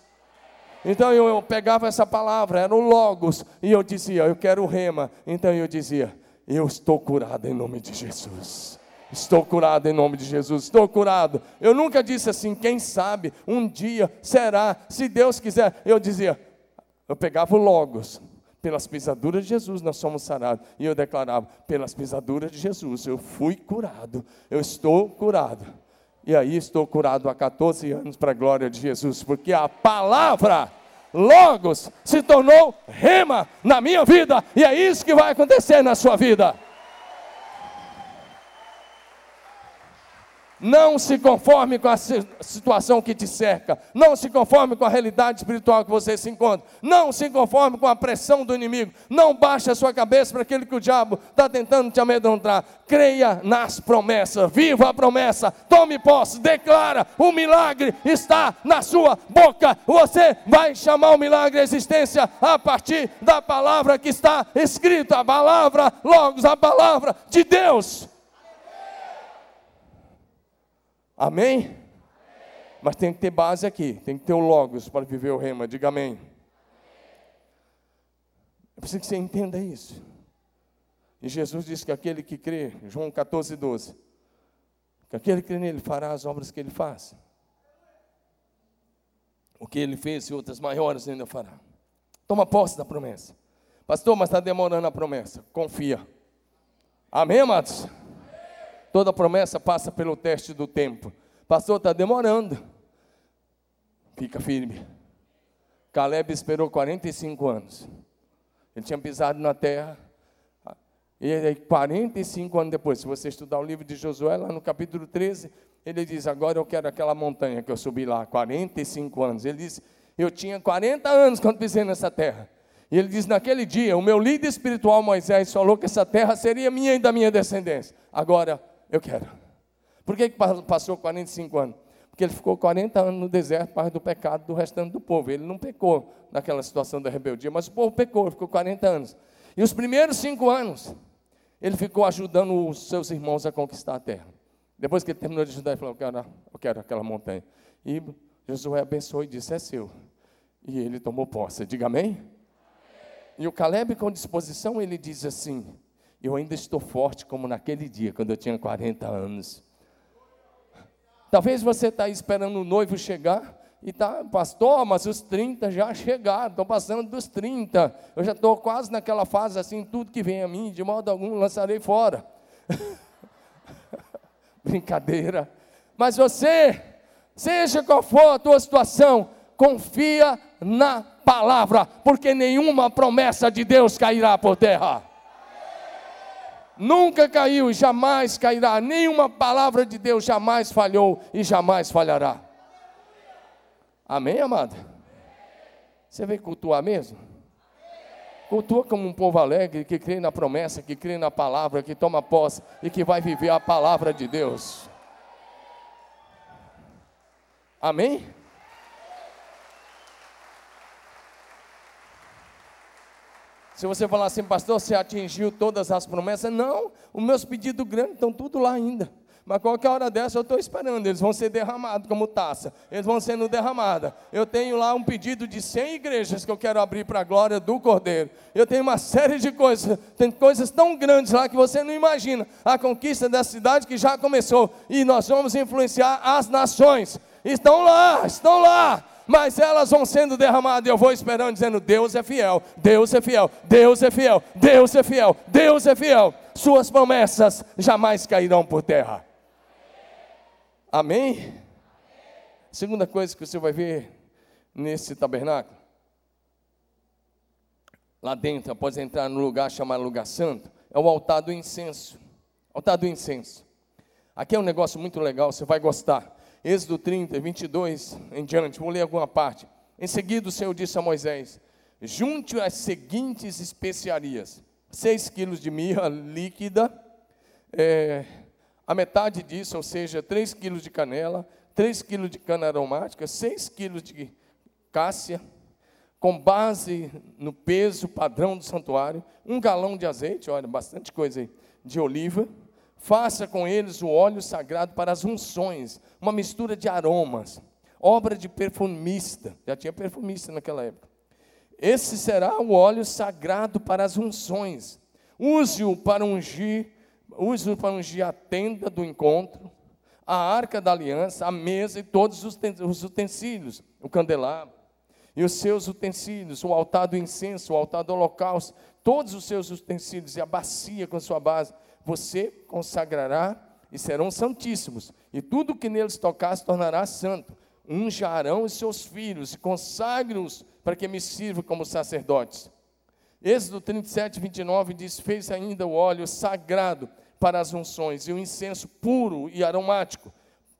[0.85, 5.11] Então eu pegava essa palavra, era o Logos, e eu dizia, eu quero o rema.
[5.25, 6.15] Então eu dizia,
[6.47, 8.79] eu estou curado em nome de Jesus.
[9.11, 11.41] Estou curado em nome de Jesus, estou curado.
[11.61, 15.81] Eu nunca disse assim, quem sabe, um dia será, se Deus quiser.
[15.85, 16.39] Eu dizia,
[17.07, 18.21] eu pegava o Logos,
[18.61, 20.65] pelas pisaduras de Jesus nós somos sarados.
[20.79, 25.65] E eu declarava: pelas pisaduras de Jesus eu fui curado, eu estou curado.
[26.25, 30.69] E aí estou curado há 14 anos para a glória de Jesus, porque a palavra
[31.13, 36.17] Logos se tornou rema na minha vida, e é isso que vai acontecer na sua
[36.17, 36.53] vida.
[40.59, 43.77] Não se conforme com a situação que te cerca.
[43.93, 46.65] Não se conforme com a realidade espiritual que você se encontra.
[46.81, 48.91] Não se conforme com a pressão do inimigo.
[49.09, 52.63] Não baixe a sua cabeça para aquilo que o diabo está tentando te amedrontar.
[52.87, 54.51] Creia nas promessas.
[54.51, 55.51] Viva a promessa.
[55.51, 56.39] Tome posse.
[56.39, 57.05] Declara.
[57.17, 59.77] O milagre está na sua boca.
[59.85, 65.19] Você vai chamar o milagre à existência a partir da palavra que está escrita.
[65.19, 68.16] A palavra, logos, a palavra de Deus.
[71.17, 71.75] Amém?
[72.81, 75.67] Mas tem que ter base aqui, tem que ter o Logos para viver o rema.
[75.67, 76.11] Diga amém.
[76.13, 76.37] amém.
[78.75, 80.05] Eu preciso que você entenda isso.
[81.19, 83.95] E Jesus disse que aquele que crê, João 14, 12,
[85.09, 87.15] que aquele que crê nele fará as obras que ele faz.
[89.59, 91.59] O que ele fez e outras maiores ainda fará.
[92.27, 93.35] Toma posse da promessa.
[93.87, 95.43] Pastor, mas está demorando a promessa.
[95.51, 96.05] Confia.
[97.11, 97.87] Amém, amados?
[98.97, 101.13] Toda promessa passa pelo teste do tempo.
[101.47, 102.57] Pastor, está demorando.
[104.15, 104.83] Fica firme.
[105.93, 107.87] Caleb esperou 45 anos.
[108.75, 109.99] Ele tinha pisado na terra.
[111.21, 115.05] E aí, 45 anos depois, se você estudar o livro de Josué, lá no capítulo
[115.05, 115.51] 13,
[115.85, 119.45] ele diz: Agora eu quero aquela montanha que eu subi lá, 45 anos.
[119.45, 119.79] Ele diz:
[120.17, 122.49] Eu tinha 40 anos quando pisei nessa terra.
[122.89, 126.71] E ele diz: Naquele dia, o meu líder espiritual Moisés falou que essa terra seria
[126.71, 127.95] minha e da minha descendência.
[128.11, 129.27] Agora eu quero.
[130.05, 131.75] Por que, que passou 45 anos?
[132.09, 135.29] Porque ele ficou 40 anos no deserto, parte do pecado do restante do povo.
[135.29, 139.17] Ele não pecou naquela situação da rebeldia, mas o povo pecou, ficou 40 anos.
[139.55, 140.95] E os primeiros cinco anos,
[141.61, 144.27] ele ficou ajudando os seus irmãos a conquistar a terra.
[144.79, 146.17] Depois que ele terminou de ajudar, ele falou: Eu quero,
[146.53, 147.43] eu quero aquela montanha.
[147.85, 148.01] E
[148.47, 149.89] Josué abençoou e disse: É seu.
[150.65, 151.65] E ele tomou posse.
[151.65, 152.05] Diga amém?
[152.05, 152.37] amém.
[153.37, 155.65] E o Caleb, com disposição, ele diz assim:
[156.21, 159.63] eu ainda estou forte como naquele dia, quando eu tinha 40 anos.
[161.29, 166.47] Talvez você está esperando o noivo chegar e está, pastor, mas os 30 já chegaram,
[166.47, 167.95] estou passando dos 30.
[168.15, 171.35] Eu já estou quase naquela fase assim, tudo que vem a mim, de modo algum,
[171.35, 172.25] lançarei fora.
[174.63, 175.51] Brincadeira.
[175.95, 176.81] Mas você,
[177.35, 184.37] seja qual for a tua situação, confia na palavra, porque nenhuma promessa de Deus cairá
[184.37, 185.06] por terra
[186.79, 188.79] nunca caiu e jamais cairá.
[188.81, 192.41] Nenhuma palavra de Deus jamais falhou e jamais falhará.
[194.07, 194.75] Amém, amado?
[196.09, 197.17] Você veio cultuar mesmo?
[198.49, 202.21] Cultua como um povo alegre que crê na promessa, que crê na palavra, que toma
[202.21, 204.89] posse e que vai viver a palavra de Deus.
[207.81, 208.25] Amém?
[213.77, 218.15] Se você falar assim, pastor, você atingiu todas as promessas, não, os meus pedidos grandes
[218.15, 219.07] estão tudo lá ainda.
[219.45, 223.19] Mas qualquer hora dessa eu estou esperando, eles vão ser derramados como taça, eles vão
[223.19, 224.11] sendo derramados.
[224.33, 227.59] Eu tenho lá um pedido de 100 igrejas que eu quero abrir para a glória
[227.59, 228.31] do Cordeiro.
[228.55, 232.47] Eu tenho uma série de coisas, tem coisas tão grandes lá que você não imagina.
[232.65, 237.19] A conquista da cidade que já começou e nós vamos influenciar as nações.
[237.45, 240.87] Estão lá, estão lá mas elas vão sendo derramadas.
[240.87, 244.95] E eu vou esperando, dizendo: Deus é fiel, Deus é fiel, Deus é fiel, Deus
[244.95, 246.33] é fiel, Deus é fiel.
[246.55, 249.25] Suas promessas jamais cairão por terra.
[250.91, 251.53] Amém?
[252.71, 254.11] Segunda coisa que você vai ver
[254.73, 255.75] nesse tabernáculo,
[258.21, 262.19] lá dentro, após entrar no lugar chamado lugar santo, é o altar do incenso.
[262.73, 263.65] Altar do incenso.
[264.35, 266.36] Aqui é um negócio muito legal, você vai gostar.
[266.63, 269.67] Êxodo 30, 22 em diante, vou ler alguma parte.
[269.99, 271.59] Em seguida, o Senhor disse a Moisés:
[272.01, 276.91] Junte as seguintes especiarias: 6 quilos de mirra líquida,
[277.71, 278.25] é,
[278.85, 283.69] a metade disso, ou seja, 3 quilos de canela, 3 quilos de cana aromática, 6
[283.69, 284.31] quilos de
[284.91, 285.41] cássia,
[286.19, 291.49] com base no peso padrão do santuário, um galão de azeite, olha, bastante coisa aí,
[291.85, 292.47] de oliva,
[292.97, 297.61] faça com eles o óleo sagrado para as unções, uma mistura de aromas,
[297.99, 301.07] obra de perfumista, já tinha perfumista naquela época.
[301.79, 304.99] Esse será o óleo sagrado para as unções.
[305.39, 306.97] Use-o para ungir
[307.37, 309.71] use para ungir a tenda do encontro,
[310.25, 314.75] a arca da aliança, a mesa e todos os utensílios, o candelabro
[315.35, 319.69] e os seus utensílios, o altar do incenso, o altar do holocausto, todos os seus
[319.69, 321.73] utensílios e a bacia com sua base,
[322.07, 327.53] você consagrará e serão santíssimos, e tudo que neles tocar se tornará santo.
[327.85, 332.71] Unjarão os seus filhos e consagre-os para que me sirvam como sacerdotes.
[333.43, 338.87] Êxodo 37, 29 diz: Fez ainda o óleo sagrado para as unções e o incenso
[338.87, 340.33] puro e aromático,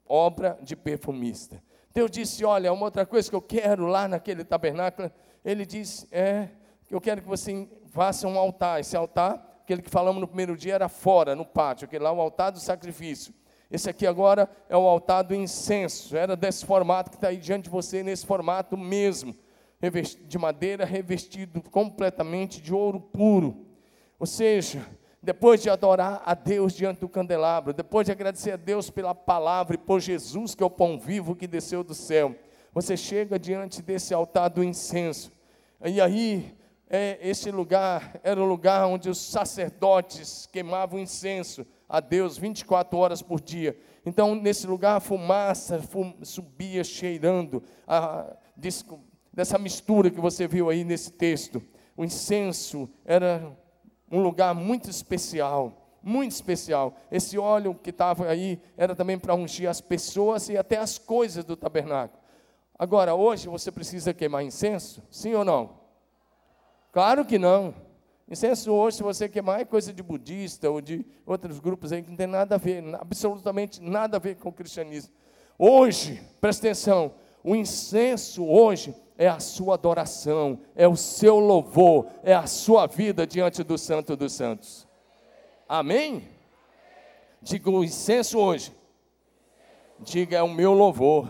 [0.05, 1.61] obra de perfumista.
[1.93, 5.11] Deus disse: Olha, uma outra coisa que eu quero lá naquele tabernáculo,
[5.43, 6.49] ele disse: É,
[6.89, 8.79] eu quero que você faça um altar.
[8.79, 12.21] Esse altar, aquele que falamos no primeiro dia, era fora, no pátio, aquele lá, o
[12.21, 13.33] altar do sacrifício.
[13.69, 17.65] Esse aqui agora é o altar do incenso, era desse formato que está aí diante
[17.65, 19.35] de você, nesse formato mesmo
[20.25, 23.67] de madeira revestido completamente de ouro puro.
[24.17, 24.87] Ou seja,
[25.21, 29.75] depois de adorar a Deus diante do candelabro, depois de agradecer a Deus pela palavra
[29.75, 32.33] e por Jesus, que é o pão vivo que desceu do céu,
[32.73, 35.29] você chega diante desse altar do incenso.
[35.83, 36.55] E aí,
[36.89, 43.21] é, esse lugar era o lugar onde os sacerdotes queimavam incenso a Deus 24 horas
[43.21, 43.77] por dia.
[44.05, 48.37] Então, nesse lugar, a fumaça fum, subia cheirando, a,
[49.33, 51.61] dessa mistura que você viu aí nesse texto.
[51.95, 53.51] O incenso era
[54.09, 56.95] um lugar muito especial, muito especial.
[57.11, 61.43] Esse óleo que estava aí era também para ungir as pessoas e até as coisas
[61.43, 62.21] do tabernáculo.
[62.79, 65.03] Agora, hoje você precisa queimar incenso?
[65.09, 65.86] Sim ou não?
[66.97, 67.75] Claro que não.
[68.27, 72.09] Incenso hoje, se você queimar, é coisa de budista ou de outros grupos aí que
[72.09, 75.13] não tem nada a ver, absolutamente nada a ver com o cristianismo.
[75.59, 82.33] Hoje, presta atenção, o incenso hoje é a sua adoração, é o seu louvor, é
[82.33, 84.87] a sua vida diante do Santo dos Santos.
[85.69, 86.27] Amém?
[87.43, 88.75] Diga o incenso hoje.
[89.99, 91.29] Diga é o meu louvor.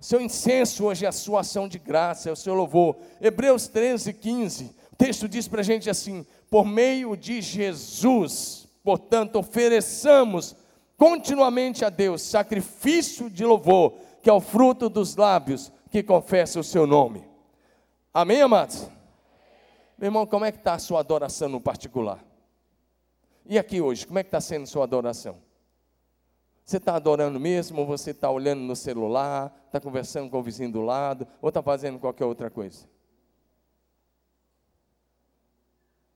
[0.00, 2.96] Seu incenso hoje é a sua ação de graça, é o seu louvor.
[3.20, 4.76] Hebreus 13, 15.
[4.92, 10.54] O texto diz para a gente assim: por meio de Jesus, portanto, ofereçamos
[10.96, 16.64] continuamente a Deus sacrifício de louvor, que é o fruto dos lábios que confessa o
[16.64, 17.24] seu nome.
[18.14, 18.88] Amém, amados?
[19.96, 22.24] Meu irmão, como é que está a sua adoração no particular?
[23.44, 25.47] E aqui hoje, como é que está sendo a sua adoração?
[26.68, 30.70] Você está adorando mesmo, ou você está olhando no celular, está conversando com o vizinho
[30.70, 32.86] do lado, ou está fazendo qualquer outra coisa?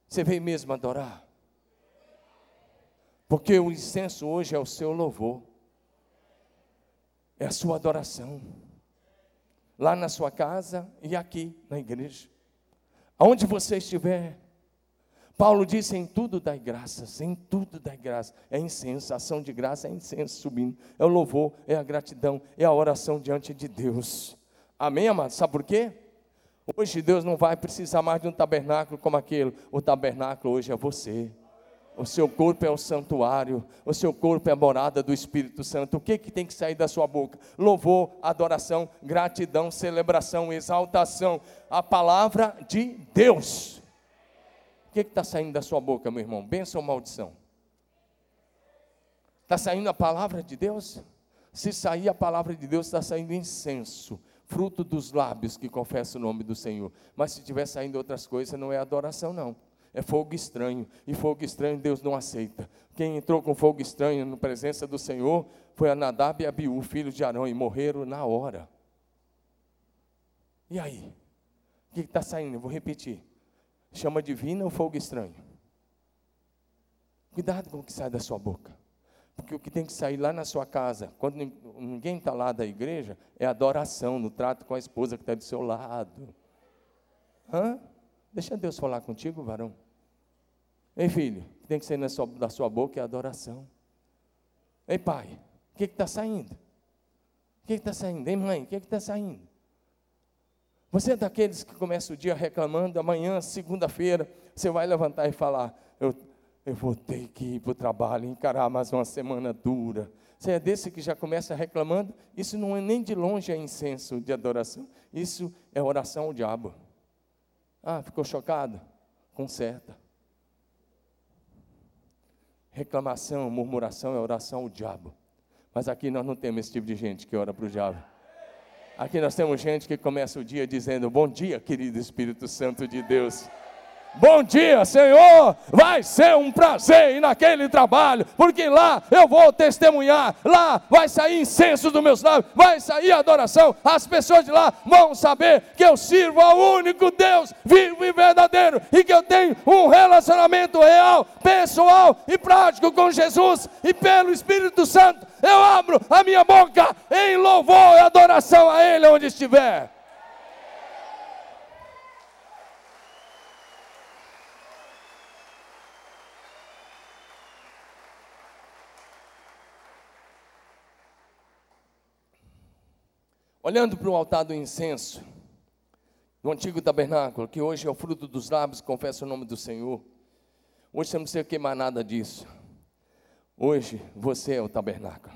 [0.07, 1.27] Você veio mesmo adorar?
[3.27, 5.41] Porque o incenso hoje é o seu louvor,
[7.39, 8.39] é a sua adoração
[9.75, 12.29] lá na sua casa e aqui na igreja.
[13.17, 14.39] Aonde você estiver,
[15.37, 18.33] Paulo disse: em tudo dai graças, em tudo dai graças.
[18.49, 22.65] É incenso, ação de graça é incenso subindo, é o louvor, é a gratidão, é
[22.65, 24.37] a oração diante de Deus.
[24.77, 25.35] Amém, amados?
[25.35, 25.91] Sabe por quê?
[26.77, 29.53] Hoje Deus não vai precisar mais de um tabernáculo como aquele.
[29.71, 31.29] O tabernáculo hoje é você.
[31.95, 35.97] O seu corpo é o santuário, o seu corpo é a morada do Espírito Santo.
[35.97, 37.37] O que, que tem que sair da sua boca?
[37.57, 41.39] Louvor, adoração, gratidão, celebração, exaltação.
[41.69, 43.82] A palavra de Deus.
[44.93, 46.45] O que está saindo da sua boca, meu irmão?
[46.45, 47.33] Bênção ou maldição?
[49.41, 51.03] Está saindo a palavra de Deus?
[51.51, 56.21] Se sair a palavra de Deus, está saindo incenso, fruto dos lábios que confessa o
[56.21, 56.91] nome do Senhor.
[57.15, 59.55] Mas se estiver saindo outras coisas, não é adoração, não
[59.95, 62.69] é fogo estranho, e fogo estranho Deus não aceita.
[62.93, 67.15] Quem entrou com fogo estranho na presença do Senhor foi a Nadab e Abiú, filhos
[67.15, 68.69] de Arão, e morreram na hora.
[70.69, 71.15] E aí?
[71.89, 72.59] O que está saindo?
[72.59, 73.32] Vou repetir.
[73.93, 75.35] Chama divina ou fogo estranho?
[77.31, 78.75] Cuidado com o que sai da sua boca.
[79.35, 82.65] Porque o que tem que sair lá na sua casa, quando ninguém está lá da
[82.65, 86.33] igreja, é adoração no trato com a esposa que está do seu lado.
[87.51, 87.79] Hã?
[88.31, 89.75] Deixa Deus falar contigo, varão.
[90.95, 93.67] Ei, filho, tem que sair sua, da sua boca é adoração.
[94.87, 95.39] Ei, pai,
[95.73, 96.51] o que está saindo?
[96.51, 98.27] O que está saindo?
[98.27, 99.52] Ei, mãe, o que está saindo?
[100.93, 105.75] Você é daqueles que começa o dia reclamando, amanhã, segunda-feira, você vai levantar e falar:
[105.99, 106.13] eu,
[106.63, 110.11] eu vou ter que ir para o trabalho, encarar mais uma semana dura.
[110.37, 112.13] Você é desse que já começa reclamando?
[112.37, 114.87] Isso não é nem de longe é incenso de adoração.
[115.11, 116.75] Isso é oração ao diabo.
[117.81, 118.79] Ah, ficou chocado?
[119.33, 119.97] Conserta.
[122.69, 125.11] Reclamação, murmuração é oração ao diabo.
[125.73, 128.12] Mas aqui nós não temos esse tipo de gente que ora para o diabo.
[128.95, 133.01] Aqui nós temos gente que começa o dia dizendo: Bom dia, querido Espírito Santo de
[133.01, 133.49] Deus.
[134.15, 135.55] Bom dia, Senhor.
[135.71, 140.35] Vai ser um prazer ir naquele trabalho, porque lá eu vou testemunhar.
[140.45, 143.75] Lá vai sair incenso dos meus lábios, vai sair adoração.
[143.83, 148.81] As pessoas de lá vão saber que eu sirvo ao único Deus vivo e verdadeiro
[148.91, 154.85] e que eu tenho um relacionamento real, pessoal e prático com Jesus e pelo Espírito
[154.85, 155.25] Santo.
[155.41, 159.92] Eu abro a minha boca em louvor e adoração a Ele onde estiver.
[173.65, 175.23] Olhando para o altar do incenso,
[176.43, 180.03] no antigo tabernáculo, que hoje é o fruto dos lábios, confessa o nome do Senhor.
[180.91, 182.45] Hoje você não precisa queimar nada disso.
[183.55, 185.33] Hoje você é o tabernáculo.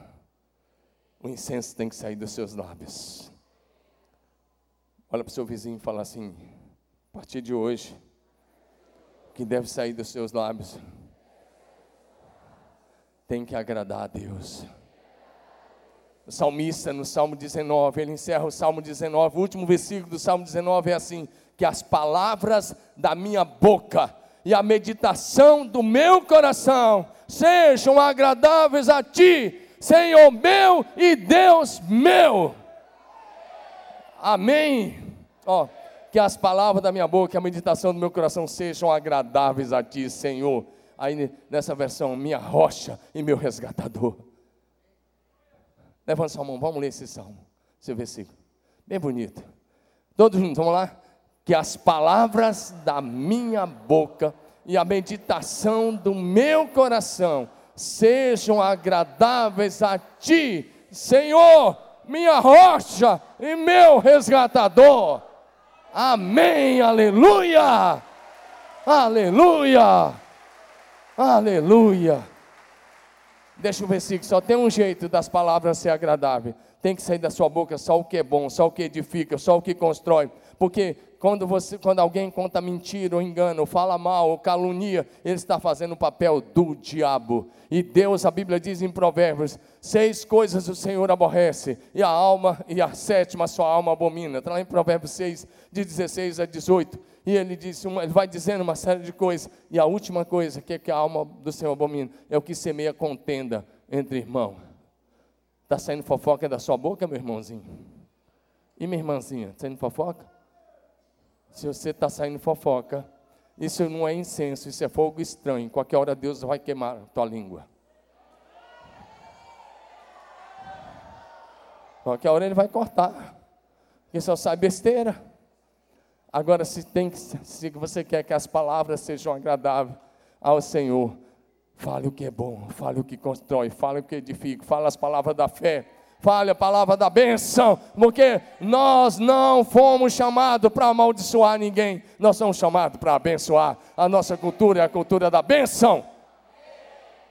[1.21, 3.31] O incenso tem que sair dos seus lábios.
[5.09, 6.35] Olha para o seu vizinho e fala assim:
[7.09, 7.97] a partir de hoje,
[9.29, 10.77] o que deve sair dos seus lábios
[13.25, 14.65] tem que agradar a Deus.
[16.27, 20.43] O salmista, no Salmo 19, ele encerra o Salmo 19, o último versículo do Salmo
[20.43, 24.13] 19 é assim: que as palavras da minha boca
[24.43, 32.53] e a meditação do meu coração sejam agradáveis a ti, Senhor meu e Deus meu.
[34.21, 34.99] Amém.
[35.45, 35.69] Ó, oh,
[36.11, 39.81] que as palavras da minha boca e a meditação do meu coração sejam agradáveis a
[39.81, 40.65] ti, Senhor.
[40.97, 44.26] Aí nessa versão, minha rocha e meu resgatador.
[46.07, 47.45] Levanta sua mão, vamos ler esse salmo,
[47.81, 48.37] esse versículo.
[48.87, 49.43] Bem bonito.
[50.15, 50.95] Todos juntos, vamos lá?
[51.43, 54.33] Que as palavras da minha boca
[54.65, 63.99] e a meditação do meu coração sejam agradáveis a ti, Senhor, minha rocha e meu
[63.99, 65.21] resgatador.
[65.93, 68.01] Amém, aleluia,
[68.85, 70.13] aleluia,
[71.17, 72.36] aleluia.
[73.59, 76.53] Deixa o versículo, só tem um jeito das palavras ser agradável.
[76.79, 79.37] Tem que sair da sua boca só o que é bom, só o que edifica,
[79.37, 80.29] só o que constrói.
[80.59, 85.59] Porque quando, você, quando alguém conta mentira ou engano, fala mal, ou calunia, ele está
[85.59, 87.49] fazendo o papel do diabo.
[87.69, 92.63] E Deus, a Bíblia diz em Provérbios: seis coisas o Senhor aborrece, e a alma,
[92.67, 94.37] e a sétima sua alma abomina.
[94.37, 96.99] Está lá em Provérbios 6, de 16 a 18.
[97.27, 99.51] E ele, diz uma, ele vai dizendo uma série de coisas.
[99.69, 102.55] E a última coisa que, é que a alma do Senhor abomina é o que
[102.55, 104.55] semeia contenda entre irmãos.
[105.63, 107.65] Está saindo fofoca da sua boca, meu irmãozinho?
[108.79, 110.25] E minha irmãzinha, está saindo fofoca?
[111.51, 113.05] Se você está saindo fofoca,
[113.57, 115.69] isso não é incenso, isso é fogo estranho.
[115.69, 117.67] Qualquer hora Deus vai queimar a tua língua.
[122.05, 123.37] Qualquer hora ele vai cortar.
[124.05, 125.36] Porque só sai besteira.
[126.31, 129.97] Agora, se, tem, se você quer que as palavras sejam agradáveis
[130.41, 131.15] ao Senhor,
[131.75, 134.97] fale o que é bom, fale o que constrói, fale o que edifica, fale as
[134.97, 135.85] palavras da fé,
[136.19, 142.57] fale a palavra da benção, porque nós não fomos chamados para amaldiçoar ninguém, nós somos
[142.57, 143.77] chamados para abençoar.
[143.95, 146.03] A nossa cultura é a cultura da benção.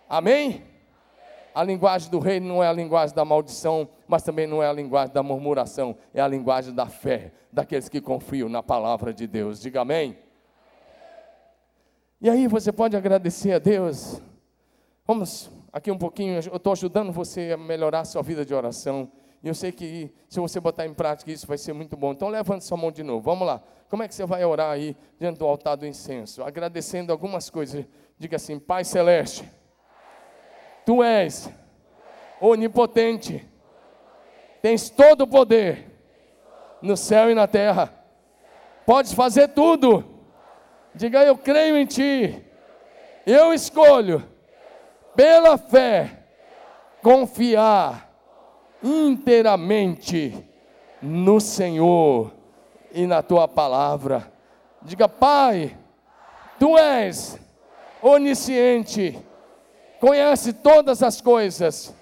[0.09, 0.63] Amém?
[1.57, 4.73] A linguagem do reino não é a linguagem da maldição, mas também não é a
[4.75, 9.59] linguagem da murmuração, é a linguagem da fé, daqueles que confiam na palavra de Deus.
[9.59, 10.19] Diga amém.
[12.21, 14.21] E aí você pode agradecer a Deus.
[15.07, 19.11] Vamos aqui um pouquinho, eu estou ajudando você a melhorar a sua vida de oração.
[19.43, 22.13] E eu sei que se você botar em prática isso vai ser muito bom.
[22.13, 23.23] Então levante sua mão de novo.
[23.23, 23.63] Vamos lá.
[23.89, 26.43] Como é que você vai orar aí diante do altar do incenso?
[26.43, 27.87] Agradecendo algumas coisas.
[28.19, 29.49] Diga assim: Pai celeste,
[30.87, 31.51] tu és
[32.41, 33.45] onipotente,
[34.63, 35.85] tens todo o poder
[36.81, 37.93] no céu e na terra.
[38.87, 40.05] Podes fazer tudo.
[40.95, 42.41] Diga: Eu creio em ti.
[43.27, 44.25] Eu escolho,
[45.17, 46.23] pela fé,
[47.03, 48.09] confiar
[48.81, 50.33] inteiramente
[51.03, 52.33] no Senhor
[52.93, 54.33] e na tua palavra.
[54.83, 55.77] Diga, Pai,
[56.61, 57.41] tu és
[58.01, 59.19] onisciente,
[60.01, 61.95] conhece todas as coisas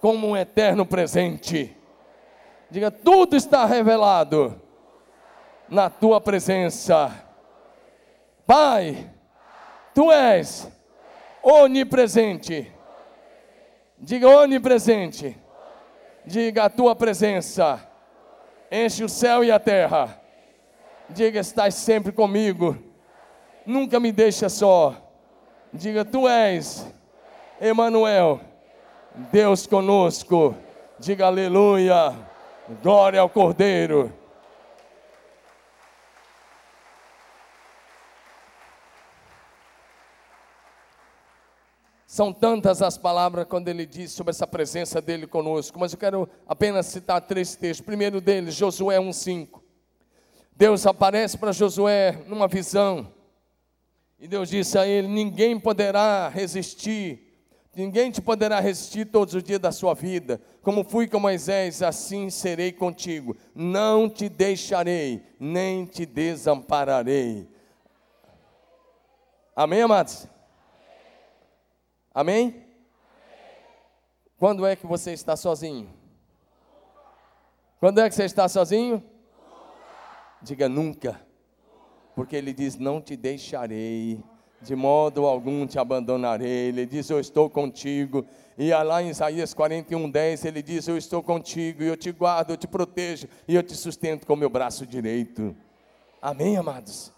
[0.00, 1.76] como um eterno presente.
[2.70, 4.60] Diga, tudo está revelado
[5.68, 7.12] na tua presença.
[8.46, 9.10] Pai,
[9.94, 10.68] tu és
[11.42, 12.72] onipresente.
[13.98, 15.38] Diga onipresente.
[16.24, 17.88] Diga a tua presença.
[18.70, 20.20] Enche o céu e a terra.
[21.08, 22.76] Diga, estás sempre comigo.
[23.66, 25.11] Nunca me deixa só.
[25.72, 26.86] Diga, tu és
[27.58, 28.40] Emanuel.
[29.32, 30.54] Deus conosco.
[30.98, 32.14] Diga aleluia.
[32.82, 34.12] Glória ao Cordeiro.
[42.06, 46.28] São tantas as palavras quando ele diz sobre essa presença dele conosco, mas eu quero
[46.46, 47.86] apenas citar três textos.
[47.86, 49.62] primeiro deles, Josué 1,5.
[50.54, 53.10] Deus aparece para Josué numa visão,
[54.22, 57.36] e Deus disse a ele: Ninguém poderá resistir,
[57.74, 60.40] ninguém te poderá resistir todos os dias da sua vida.
[60.62, 63.36] Como fui com Moisés, assim serei contigo.
[63.52, 67.48] Não te deixarei, nem te desampararei.
[69.56, 70.28] Amém, amados?
[72.14, 72.64] Amém?
[74.38, 75.92] Quando é que você está sozinho?
[77.80, 79.02] Quando é que você está sozinho?
[80.40, 81.31] Diga nunca.
[82.14, 84.22] Porque ele diz: Não te deixarei,
[84.60, 86.68] de modo algum te abandonarei.
[86.68, 88.24] Ele diz: Eu estou contigo.
[88.56, 92.50] E lá em Isaías 41, 10, ele diz: Eu estou contigo, e eu te guardo,
[92.50, 95.54] eu te protejo, e eu te sustento com o meu braço direito.
[96.20, 97.12] Amém, amados?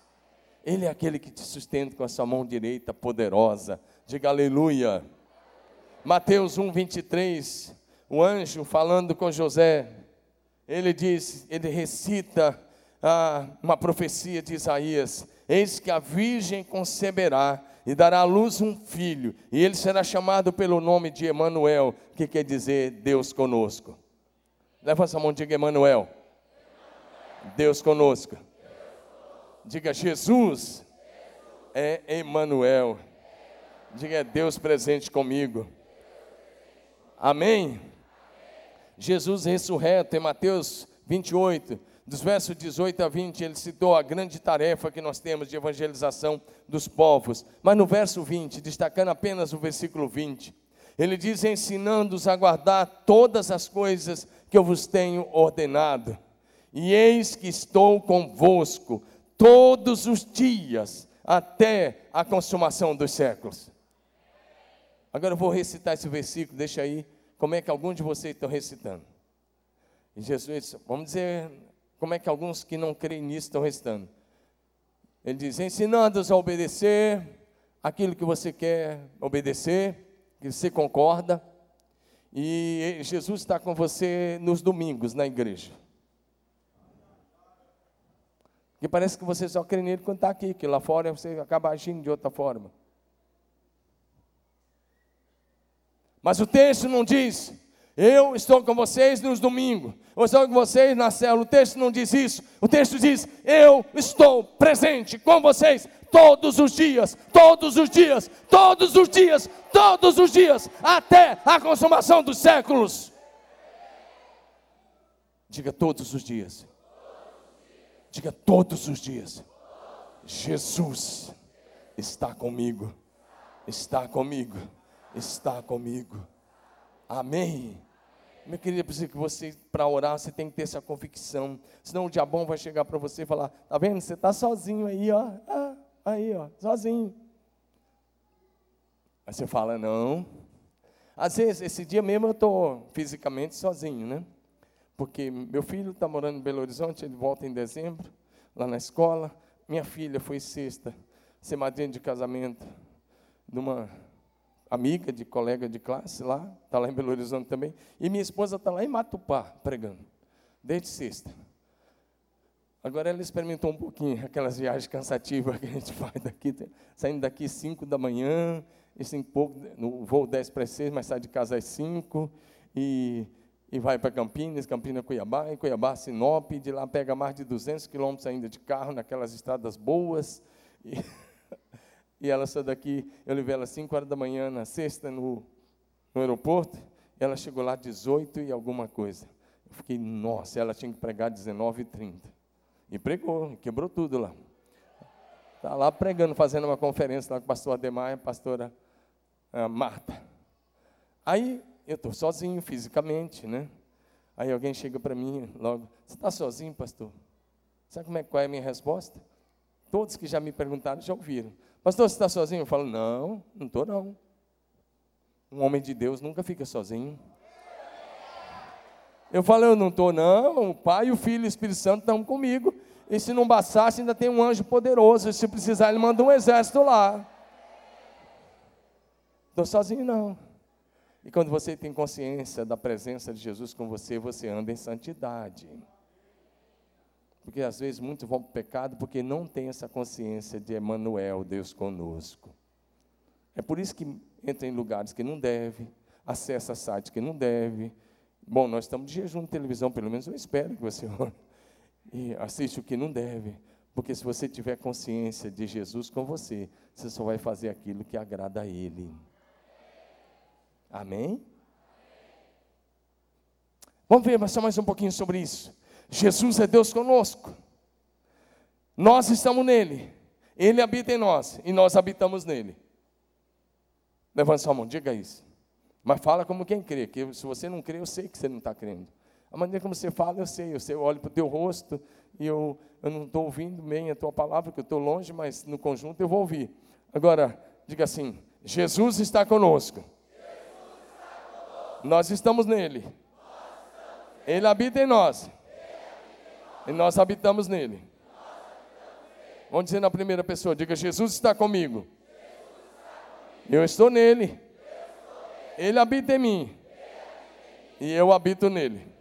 [0.64, 3.78] Ele é aquele que te sustenta com a sua mão direita poderosa.
[4.06, 5.04] Diga aleluia.
[6.02, 7.76] Mateus 1, 23.
[8.08, 9.88] O anjo falando com José,
[10.66, 12.58] ele diz, ele recita
[13.06, 18.74] ah, uma profecia de Isaías: Eis que a virgem conceberá e dará à luz um
[18.74, 23.98] filho, e ele será chamado pelo nome de Emanuel, que quer dizer Deus conosco.
[24.82, 26.08] Levanta a mão e diga Emanuel.
[27.56, 28.38] Deus conosco.
[29.66, 30.84] Diga Jesus
[31.74, 32.98] é Emanuel.
[33.94, 35.68] Diga, é Deus presente comigo.
[37.18, 37.80] Amém?
[38.96, 44.90] Jesus ressurreto, em Mateus 28, dos versos 18 a 20, ele citou a grande tarefa
[44.90, 47.46] que nós temos de evangelização dos povos.
[47.62, 50.54] Mas no verso 20, destacando apenas o versículo 20,
[50.98, 56.16] ele diz: ensinando-os a guardar todas as coisas que eu vos tenho ordenado.
[56.72, 59.02] E eis que estou convosco
[59.38, 63.70] todos os dias, até a consumação dos séculos.
[65.12, 67.06] Agora eu vou recitar esse versículo, deixa aí,
[67.38, 69.04] como é que alguns de vocês estão recitando.
[70.16, 71.50] E Jesus, vamos dizer,
[72.04, 74.06] como é que alguns que não creem nisso estão recitando.
[75.24, 77.40] Ele diz: ensinando-os a obedecer
[77.82, 81.42] aquilo que você quer obedecer, que você concorda.
[82.30, 85.72] E Jesus está com você nos domingos na igreja.
[88.78, 91.70] Que parece que você só crê nele quando está aqui, que lá fora você acaba
[91.70, 92.70] agindo de outra forma.
[96.20, 97.54] Mas o texto não diz,
[97.96, 101.42] eu estou com vocês nos domingos, eu estou com vocês na célula.
[101.42, 102.42] O texto não diz isso.
[102.60, 108.94] O texto diz, eu estou presente com vocês todos os dias, todos os dias, todos
[108.96, 113.12] os dias, todos os dias, até a consumação dos séculos.
[115.48, 116.66] Diga todos os dias.
[118.10, 119.44] Diga todos os dias.
[120.24, 121.34] Jesus
[121.96, 122.94] está comigo.
[123.66, 124.58] Está comigo
[125.14, 126.26] está comigo.
[127.08, 127.80] Amém.
[128.46, 131.58] Meu querido, preciso que você, para orar, você tem que ter essa convicção.
[131.82, 134.00] Senão o diabão vai chegar para você e falar: Está vendo?
[134.00, 135.30] Você está sozinho aí, ó.
[135.48, 137.14] Ah, aí, ó, sozinho.
[139.26, 140.26] Aí você fala, não.
[141.16, 144.24] Às vezes, esse dia mesmo eu estou fisicamente sozinho, né?
[144.96, 148.12] Porque meu filho está morando em Belo Horizonte, ele volta em dezembro,
[148.54, 149.34] lá na escola.
[149.66, 150.94] Minha filha foi sexta,
[151.40, 152.66] ser madrinha de casamento
[153.50, 153.88] de uma
[154.70, 157.74] amiga, de colega de classe lá, está lá em Belo Horizonte também.
[158.00, 160.04] E minha esposa está lá em Matupá, pregando,
[160.62, 161.34] desde sexta.
[162.82, 166.54] Agora ela experimentou um pouquinho aquelas viagens cansativas que a gente faz daqui,
[166.94, 168.62] saindo daqui 5 da manhã,
[168.96, 172.30] e cinco pouco, no voo 10 para 6, mas sai de casa às 5,
[172.74, 173.26] e,
[173.72, 177.44] e vai para Campinas, Campinas, Cuiabá, em Cuiabá, Sinop, e de lá pega mais de
[177.44, 180.42] 200 quilômetros ainda de carro, naquelas estradas boas,
[180.84, 180.92] e,
[182.24, 185.42] e ela saiu daqui, eu levei ela às 5 horas da manhã, na sexta, no,
[186.14, 186.82] no aeroporto,
[187.20, 189.28] ela chegou lá 18 e alguma coisa.
[189.68, 192.26] Eu fiquei, nossa, ela tinha que pregar 19 e 30.
[192.90, 194.34] E pregou, quebrou tudo lá.
[195.56, 198.72] Está lá pregando, fazendo uma conferência lá com o pastor Ademar e a pastora
[199.52, 200.18] uh, Marta.
[201.26, 203.68] Aí eu estou sozinho fisicamente, né?
[204.34, 207.12] Aí alguém chega para mim logo, você está sozinho, pastor?
[207.86, 209.20] Sabe como é, qual é a minha resposta?
[209.90, 211.52] Todos que já me perguntaram já ouviram.
[211.84, 212.62] Pastor, você está sozinho?
[212.62, 214.16] Eu falo, não, não estou não.
[215.52, 217.20] Um homem de Deus nunca fica sozinho.
[219.30, 220.70] Eu falo, eu não estou, não.
[220.70, 222.74] O Pai, o Filho e o Espírito Santo estão comigo.
[223.10, 225.30] E se não bastasse, ainda tem um anjo poderoso.
[225.30, 227.28] Se precisar, ele manda um exército lá.
[229.50, 230.38] Estou sozinho, não.
[231.22, 235.68] E quando você tem consciência da presença de Jesus com você, você anda em santidade.
[237.44, 241.44] Porque às vezes muitos vão para o pecado porque não tem essa consciência de Emmanuel,
[241.44, 242.54] Deus conosco.
[243.54, 244.06] É por isso que
[244.42, 245.86] entra em lugares que não deve,
[246.26, 247.92] acessa sites que não deve,
[248.46, 251.06] Bom, nós estamos de jejum de televisão, pelo menos eu espero que você
[252.12, 253.56] e assiste o que não deve.
[253.94, 258.16] Porque se você tiver consciência de Jesus com você, você só vai fazer aquilo que
[258.16, 259.10] agrada a Ele.
[260.90, 261.40] Amém?
[264.08, 265.74] Vamos ver só mais um pouquinho sobre isso.
[266.08, 267.54] Jesus é Deus conosco.
[268.96, 270.12] Nós estamos nele.
[270.56, 272.76] Ele habita em nós e nós habitamos nele.
[274.34, 275.44] Levanta sua mão, diga isso.
[276.02, 278.58] Mas fala como quem crê, que se você não crê, eu sei que você não
[278.58, 279.08] está crendo.
[279.50, 282.00] A maneira como você fala, eu sei, eu sei, eu olho para o teu rosto
[282.38, 285.64] e eu, eu não estou ouvindo bem a tua palavra, porque eu estou longe, mas
[285.64, 286.70] no conjunto eu vou ouvir.
[287.12, 290.00] Agora, diga assim: Jesus está conosco.
[290.00, 290.48] Jesus
[291.08, 292.06] está conosco.
[292.08, 293.00] Nós estamos nele.
[293.00, 295.48] Nós estamos Ele habita em nós.
[296.86, 298.02] E nós habitamos nele.
[299.70, 300.94] Vamos dizer na primeira pessoa: diga.
[300.94, 302.06] Jesus está comigo.
[303.68, 304.60] Eu estou nele.
[305.78, 306.78] Ele habita em mim.
[308.00, 309.14] E eu habito nele.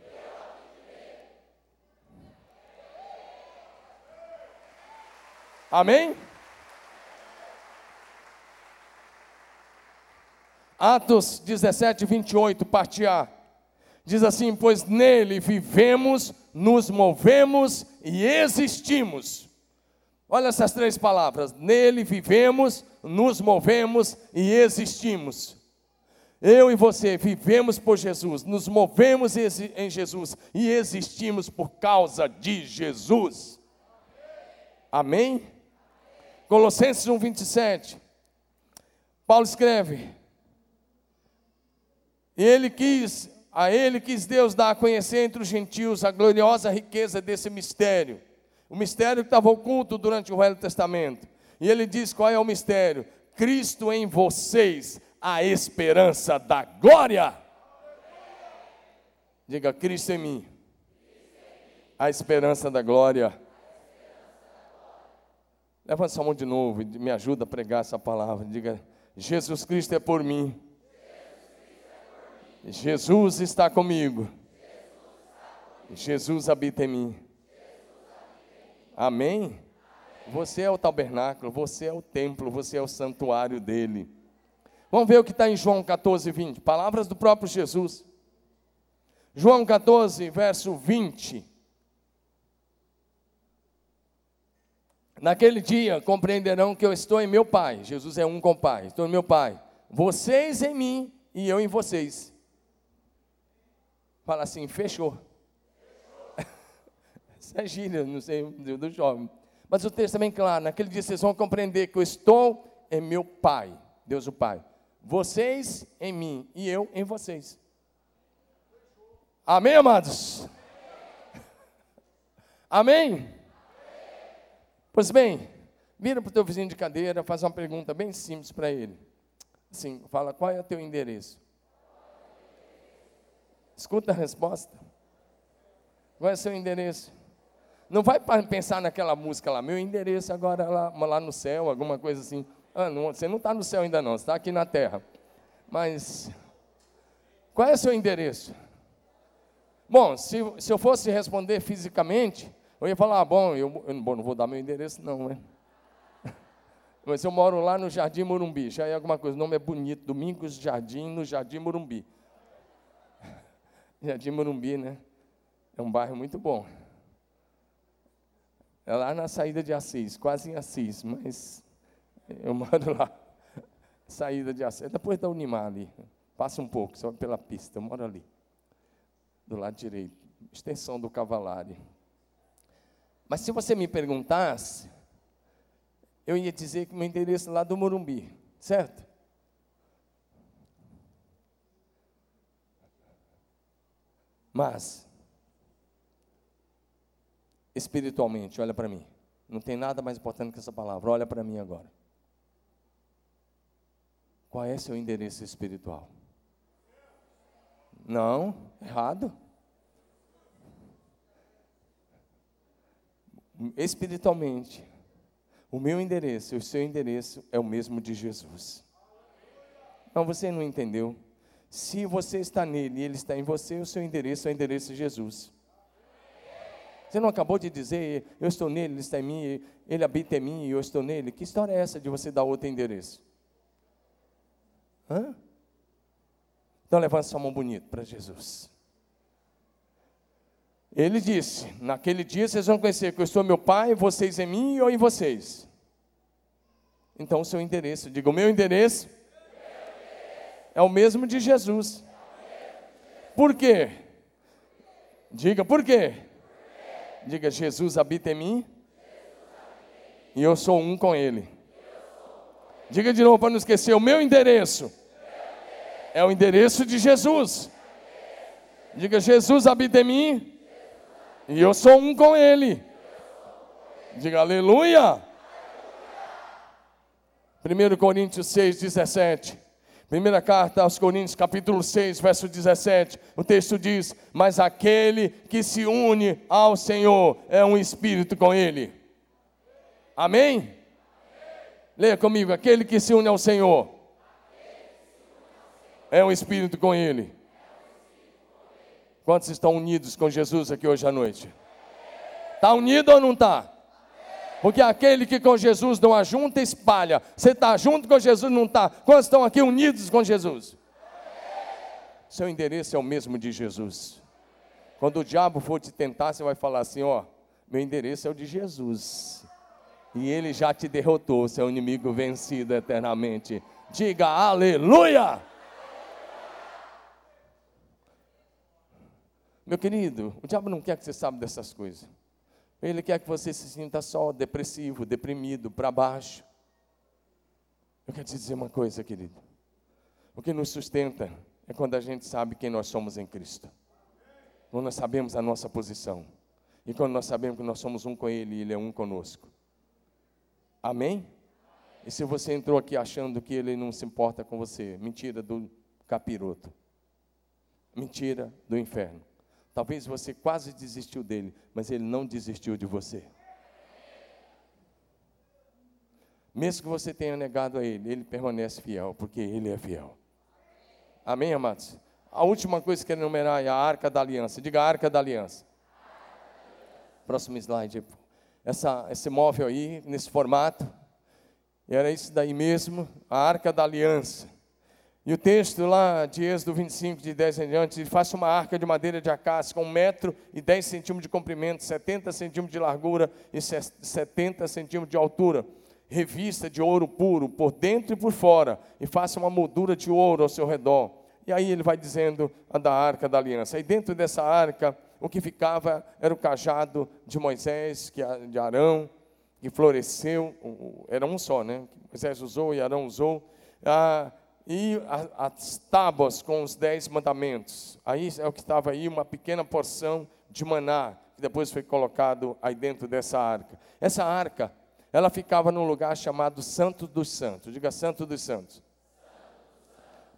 [5.71, 6.15] Amém?
[10.77, 13.27] Atos 17, 28, parte A.
[14.05, 19.49] Diz assim: Pois nele vivemos, nos movemos e existimos.
[20.27, 25.57] Olha essas três palavras: nele vivemos, nos movemos e existimos.
[26.41, 32.65] Eu e você vivemos por Jesus, nos movemos em Jesus e existimos por causa de
[32.65, 33.57] Jesus.
[34.91, 35.41] Amém?
[36.49, 37.97] Colossenses 1, 27.
[39.25, 40.13] Paulo escreve:
[42.35, 47.21] ele quis, a ele quis Deus dar a conhecer entre os gentios a gloriosa riqueza
[47.21, 48.19] desse mistério.
[48.67, 51.27] O mistério que estava oculto durante o Velho Testamento.
[51.61, 57.37] E ele diz qual é o mistério: Cristo em vocês, a esperança da glória.
[59.47, 60.47] Diga, Cristo em mim,
[61.99, 63.39] a esperança da glória.
[65.85, 68.45] Levanta sua mão de novo e me ajuda a pregar essa palavra.
[68.45, 68.81] Diga,
[69.15, 70.59] Jesus Cristo é por mim.
[72.65, 74.29] Jesus está comigo.
[75.91, 77.15] Jesus habita em mim.
[78.95, 79.59] Amém?
[80.27, 84.09] Você é o tabernáculo, você é o templo, você é o santuário dele.
[84.89, 86.61] Vamos ver o que está em João 14, 20.
[86.61, 88.05] Palavras do próprio Jesus.
[89.35, 91.45] João 14, verso 20.
[95.19, 97.83] Naquele dia compreenderão que eu estou em meu Pai.
[97.83, 98.87] Jesus é um com o Pai.
[98.87, 99.61] Estou em meu Pai.
[99.89, 102.32] Vocês em mim e eu em vocês.
[104.23, 105.17] Fala assim, fechou.
[107.39, 109.29] Isso é gíria, não sei, do jovem.
[109.69, 110.65] Mas o texto é bem claro.
[110.65, 113.77] Naquele dia vocês vão compreender que eu estou em meu Pai.
[114.05, 114.63] Deus o Pai.
[115.01, 117.59] Vocês em mim e eu em vocês.
[119.45, 120.47] Amém, amados?
[122.69, 123.29] Amém?
[124.93, 125.49] Pois bem,
[125.99, 128.97] vira para o teu vizinho de cadeira, faz uma pergunta bem simples para ele.
[129.71, 131.42] Sim, fala, qual é o teu endereço?
[133.75, 134.77] Escuta a resposta.
[136.17, 137.13] Qual é seu endereço?
[137.89, 138.19] Não vai
[138.49, 142.45] pensar naquela música lá, meu endereço agora lá, lá no céu, alguma coisa assim.
[142.73, 145.03] Ah, não, você não está no céu ainda não, você está aqui na terra.
[145.69, 146.31] Mas,
[147.53, 148.55] qual é seu endereço?
[149.87, 152.51] Bom, se, se eu fosse responder fisicamente,
[152.81, 155.37] eu ia falar, ah, bom, eu, eu bom, não vou dar meu endereço não, né?
[157.05, 160.03] Mas eu moro lá no Jardim Morumbi, já é alguma coisa, o nome é bonito,
[160.03, 162.05] Domingos Jardim, no Jardim Morumbi.
[164.05, 164.97] Jardim Morumbi, né?
[165.77, 166.65] É um bairro muito bom.
[168.85, 171.63] É lá na saída de Assis, quase em Assis, mas
[172.43, 173.09] eu moro lá.
[174.05, 175.89] Saída de Assis, depois da Unimar ali.
[176.35, 178.25] Passa um pouco, só pela pista, eu moro ali.
[179.47, 180.17] Do lado direito,
[180.51, 181.79] extensão do Cavalari.
[183.29, 184.91] Mas se você me perguntasse,
[186.27, 188.29] eu ia dizer que meu endereço é lá do Morumbi,
[188.59, 189.05] certo?
[194.53, 195.09] Mas,
[197.73, 199.03] espiritualmente, olha para mim.
[199.49, 201.09] Não tem nada mais importante que essa palavra.
[201.09, 201.91] Olha para mim agora.
[204.49, 206.07] Qual é seu endereço espiritual?
[208.05, 209.35] Não, errado.
[213.75, 214.85] Espiritualmente,
[215.71, 218.85] o meu endereço o seu endereço é o mesmo de Jesus.
[220.13, 221.15] Não, você não entendeu.
[221.73, 224.89] Se você está nele e ele está em você, o seu endereço é o endereço
[224.89, 225.51] de Jesus.
[227.09, 230.39] Você não acabou de dizer, eu estou nele, ele está em mim, ele habita em
[230.39, 231.31] mim e eu estou nele?
[231.31, 233.23] Que história é essa de você dar outro endereço?
[235.09, 235.35] Hã?
[236.85, 238.69] Então levanta sua mão bonita para Jesus.
[240.95, 244.75] Ele disse: Naquele dia vocês vão conhecer que eu sou meu Pai, vocês em mim
[244.75, 245.67] e eu em vocês.
[247.17, 249.09] Então o seu endereço, diga: o meu endereço
[250.75, 252.03] é o mesmo de Jesus.
[253.35, 253.91] Por quê?
[255.31, 256.13] Diga por quê?
[257.25, 258.65] Diga: Jesus habita em mim
[260.35, 261.47] e eu sou um com Ele.
[262.89, 264.91] Diga de novo para não esquecer: o meu endereço
[266.13, 267.71] é o endereço de Jesus.
[268.93, 270.59] Diga: Jesus habita em mim
[271.47, 272.83] e eu sou um com Ele.
[274.15, 275.21] Diga aleluia.
[277.65, 279.62] 1 Coríntios 6, 17.
[280.13, 283.19] Primeira carta aos Coríntios, capítulo 6, verso 17.
[283.35, 288.93] O texto diz: Mas aquele que se une ao Senhor é um espírito com Ele.
[290.15, 290.75] Amém?
[291.97, 293.89] Leia comigo: aquele que se une ao Senhor
[296.11, 297.33] é um espírito com Ele.
[299.25, 301.51] Quantos estão unidos com Jesus aqui hoje à noite?
[302.53, 303.72] Está unido ou não está?
[304.63, 307.21] Porque aquele que com Jesus não ajunta, espalha.
[307.35, 308.89] Você está junto com Jesus, não está?
[308.89, 310.77] Quantos estão aqui unidos com Jesus?
[312.29, 314.21] Seu endereço é o mesmo de Jesus.
[315.01, 317.25] Quando o diabo for te tentar, você vai falar assim: ó,
[317.69, 319.45] meu endereço é o de Jesus.
[320.15, 323.61] E ele já te derrotou, seu inimigo vencido eternamente.
[323.91, 325.41] Diga aleluia!
[329.67, 332.07] Meu querido, o diabo não quer que você saiba dessas coisas.
[332.83, 336.43] Ele quer que você se sinta só, depressivo, deprimido, para baixo.
[338.05, 339.39] Eu quero te dizer uma coisa, querido.
[340.35, 341.31] O que nos sustenta
[341.65, 343.71] é quando a gente sabe quem nós somos em Cristo.
[344.69, 346.25] Quando nós sabemos a nossa posição.
[346.85, 349.47] E quando nós sabemos que nós somos um com Ele e Ele é um conosco.
[350.81, 351.25] Amém?
[352.05, 355.71] E se você entrou aqui achando que Ele não se importa com você, mentira do
[356.05, 356.69] capiroto.
[357.95, 359.21] Mentira do inferno.
[359.73, 363.23] Talvez você quase desistiu dele, mas ele não desistiu de você.
[366.53, 370.15] Mesmo que você tenha negado a ele, ele permanece fiel, porque ele é fiel.
[371.25, 371.97] Amém, amados?
[372.31, 374.61] A última coisa que eu enumerar é a arca da aliança.
[374.61, 375.65] Diga a arca da aliança.
[377.25, 378.03] Próximo slide.
[378.63, 380.87] Essa, esse móvel aí, nesse formato,
[381.87, 384.47] era isso daí mesmo, a arca da aliança.
[385.25, 388.77] E o texto lá de Êxodo 25, de 10 em diante, ele faz uma arca
[388.77, 392.79] de madeira de acácia com 1 metro e 10 centímetros de comprimento, 70 centímetros de
[392.79, 395.65] largura e 70 centímetros de altura,
[396.09, 400.43] revista de ouro puro, por dentro e por fora, e faça uma moldura de ouro
[400.43, 401.11] ao seu redor.
[401.47, 403.79] E aí ele vai dizendo a da arca da aliança.
[403.79, 409.09] E dentro dessa arca, o que ficava era o cajado de Moisés, que, de Arão,
[409.61, 410.53] que floresceu,
[411.07, 411.83] era um só, né?
[412.11, 413.49] Moisés usou e Arão usou.
[413.85, 414.31] Ah,
[414.65, 415.01] e
[415.37, 417.99] as tábuas com os dez mandamentos.
[418.05, 422.57] Aí é o que estava aí, uma pequena porção de maná, que depois foi colocado
[422.61, 423.77] aí dentro dessa arca.
[423.99, 424.71] Essa arca,
[425.11, 427.73] ela ficava num lugar chamado Santo dos Santos.
[427.73, 428.81] Diga Santo dos Santos.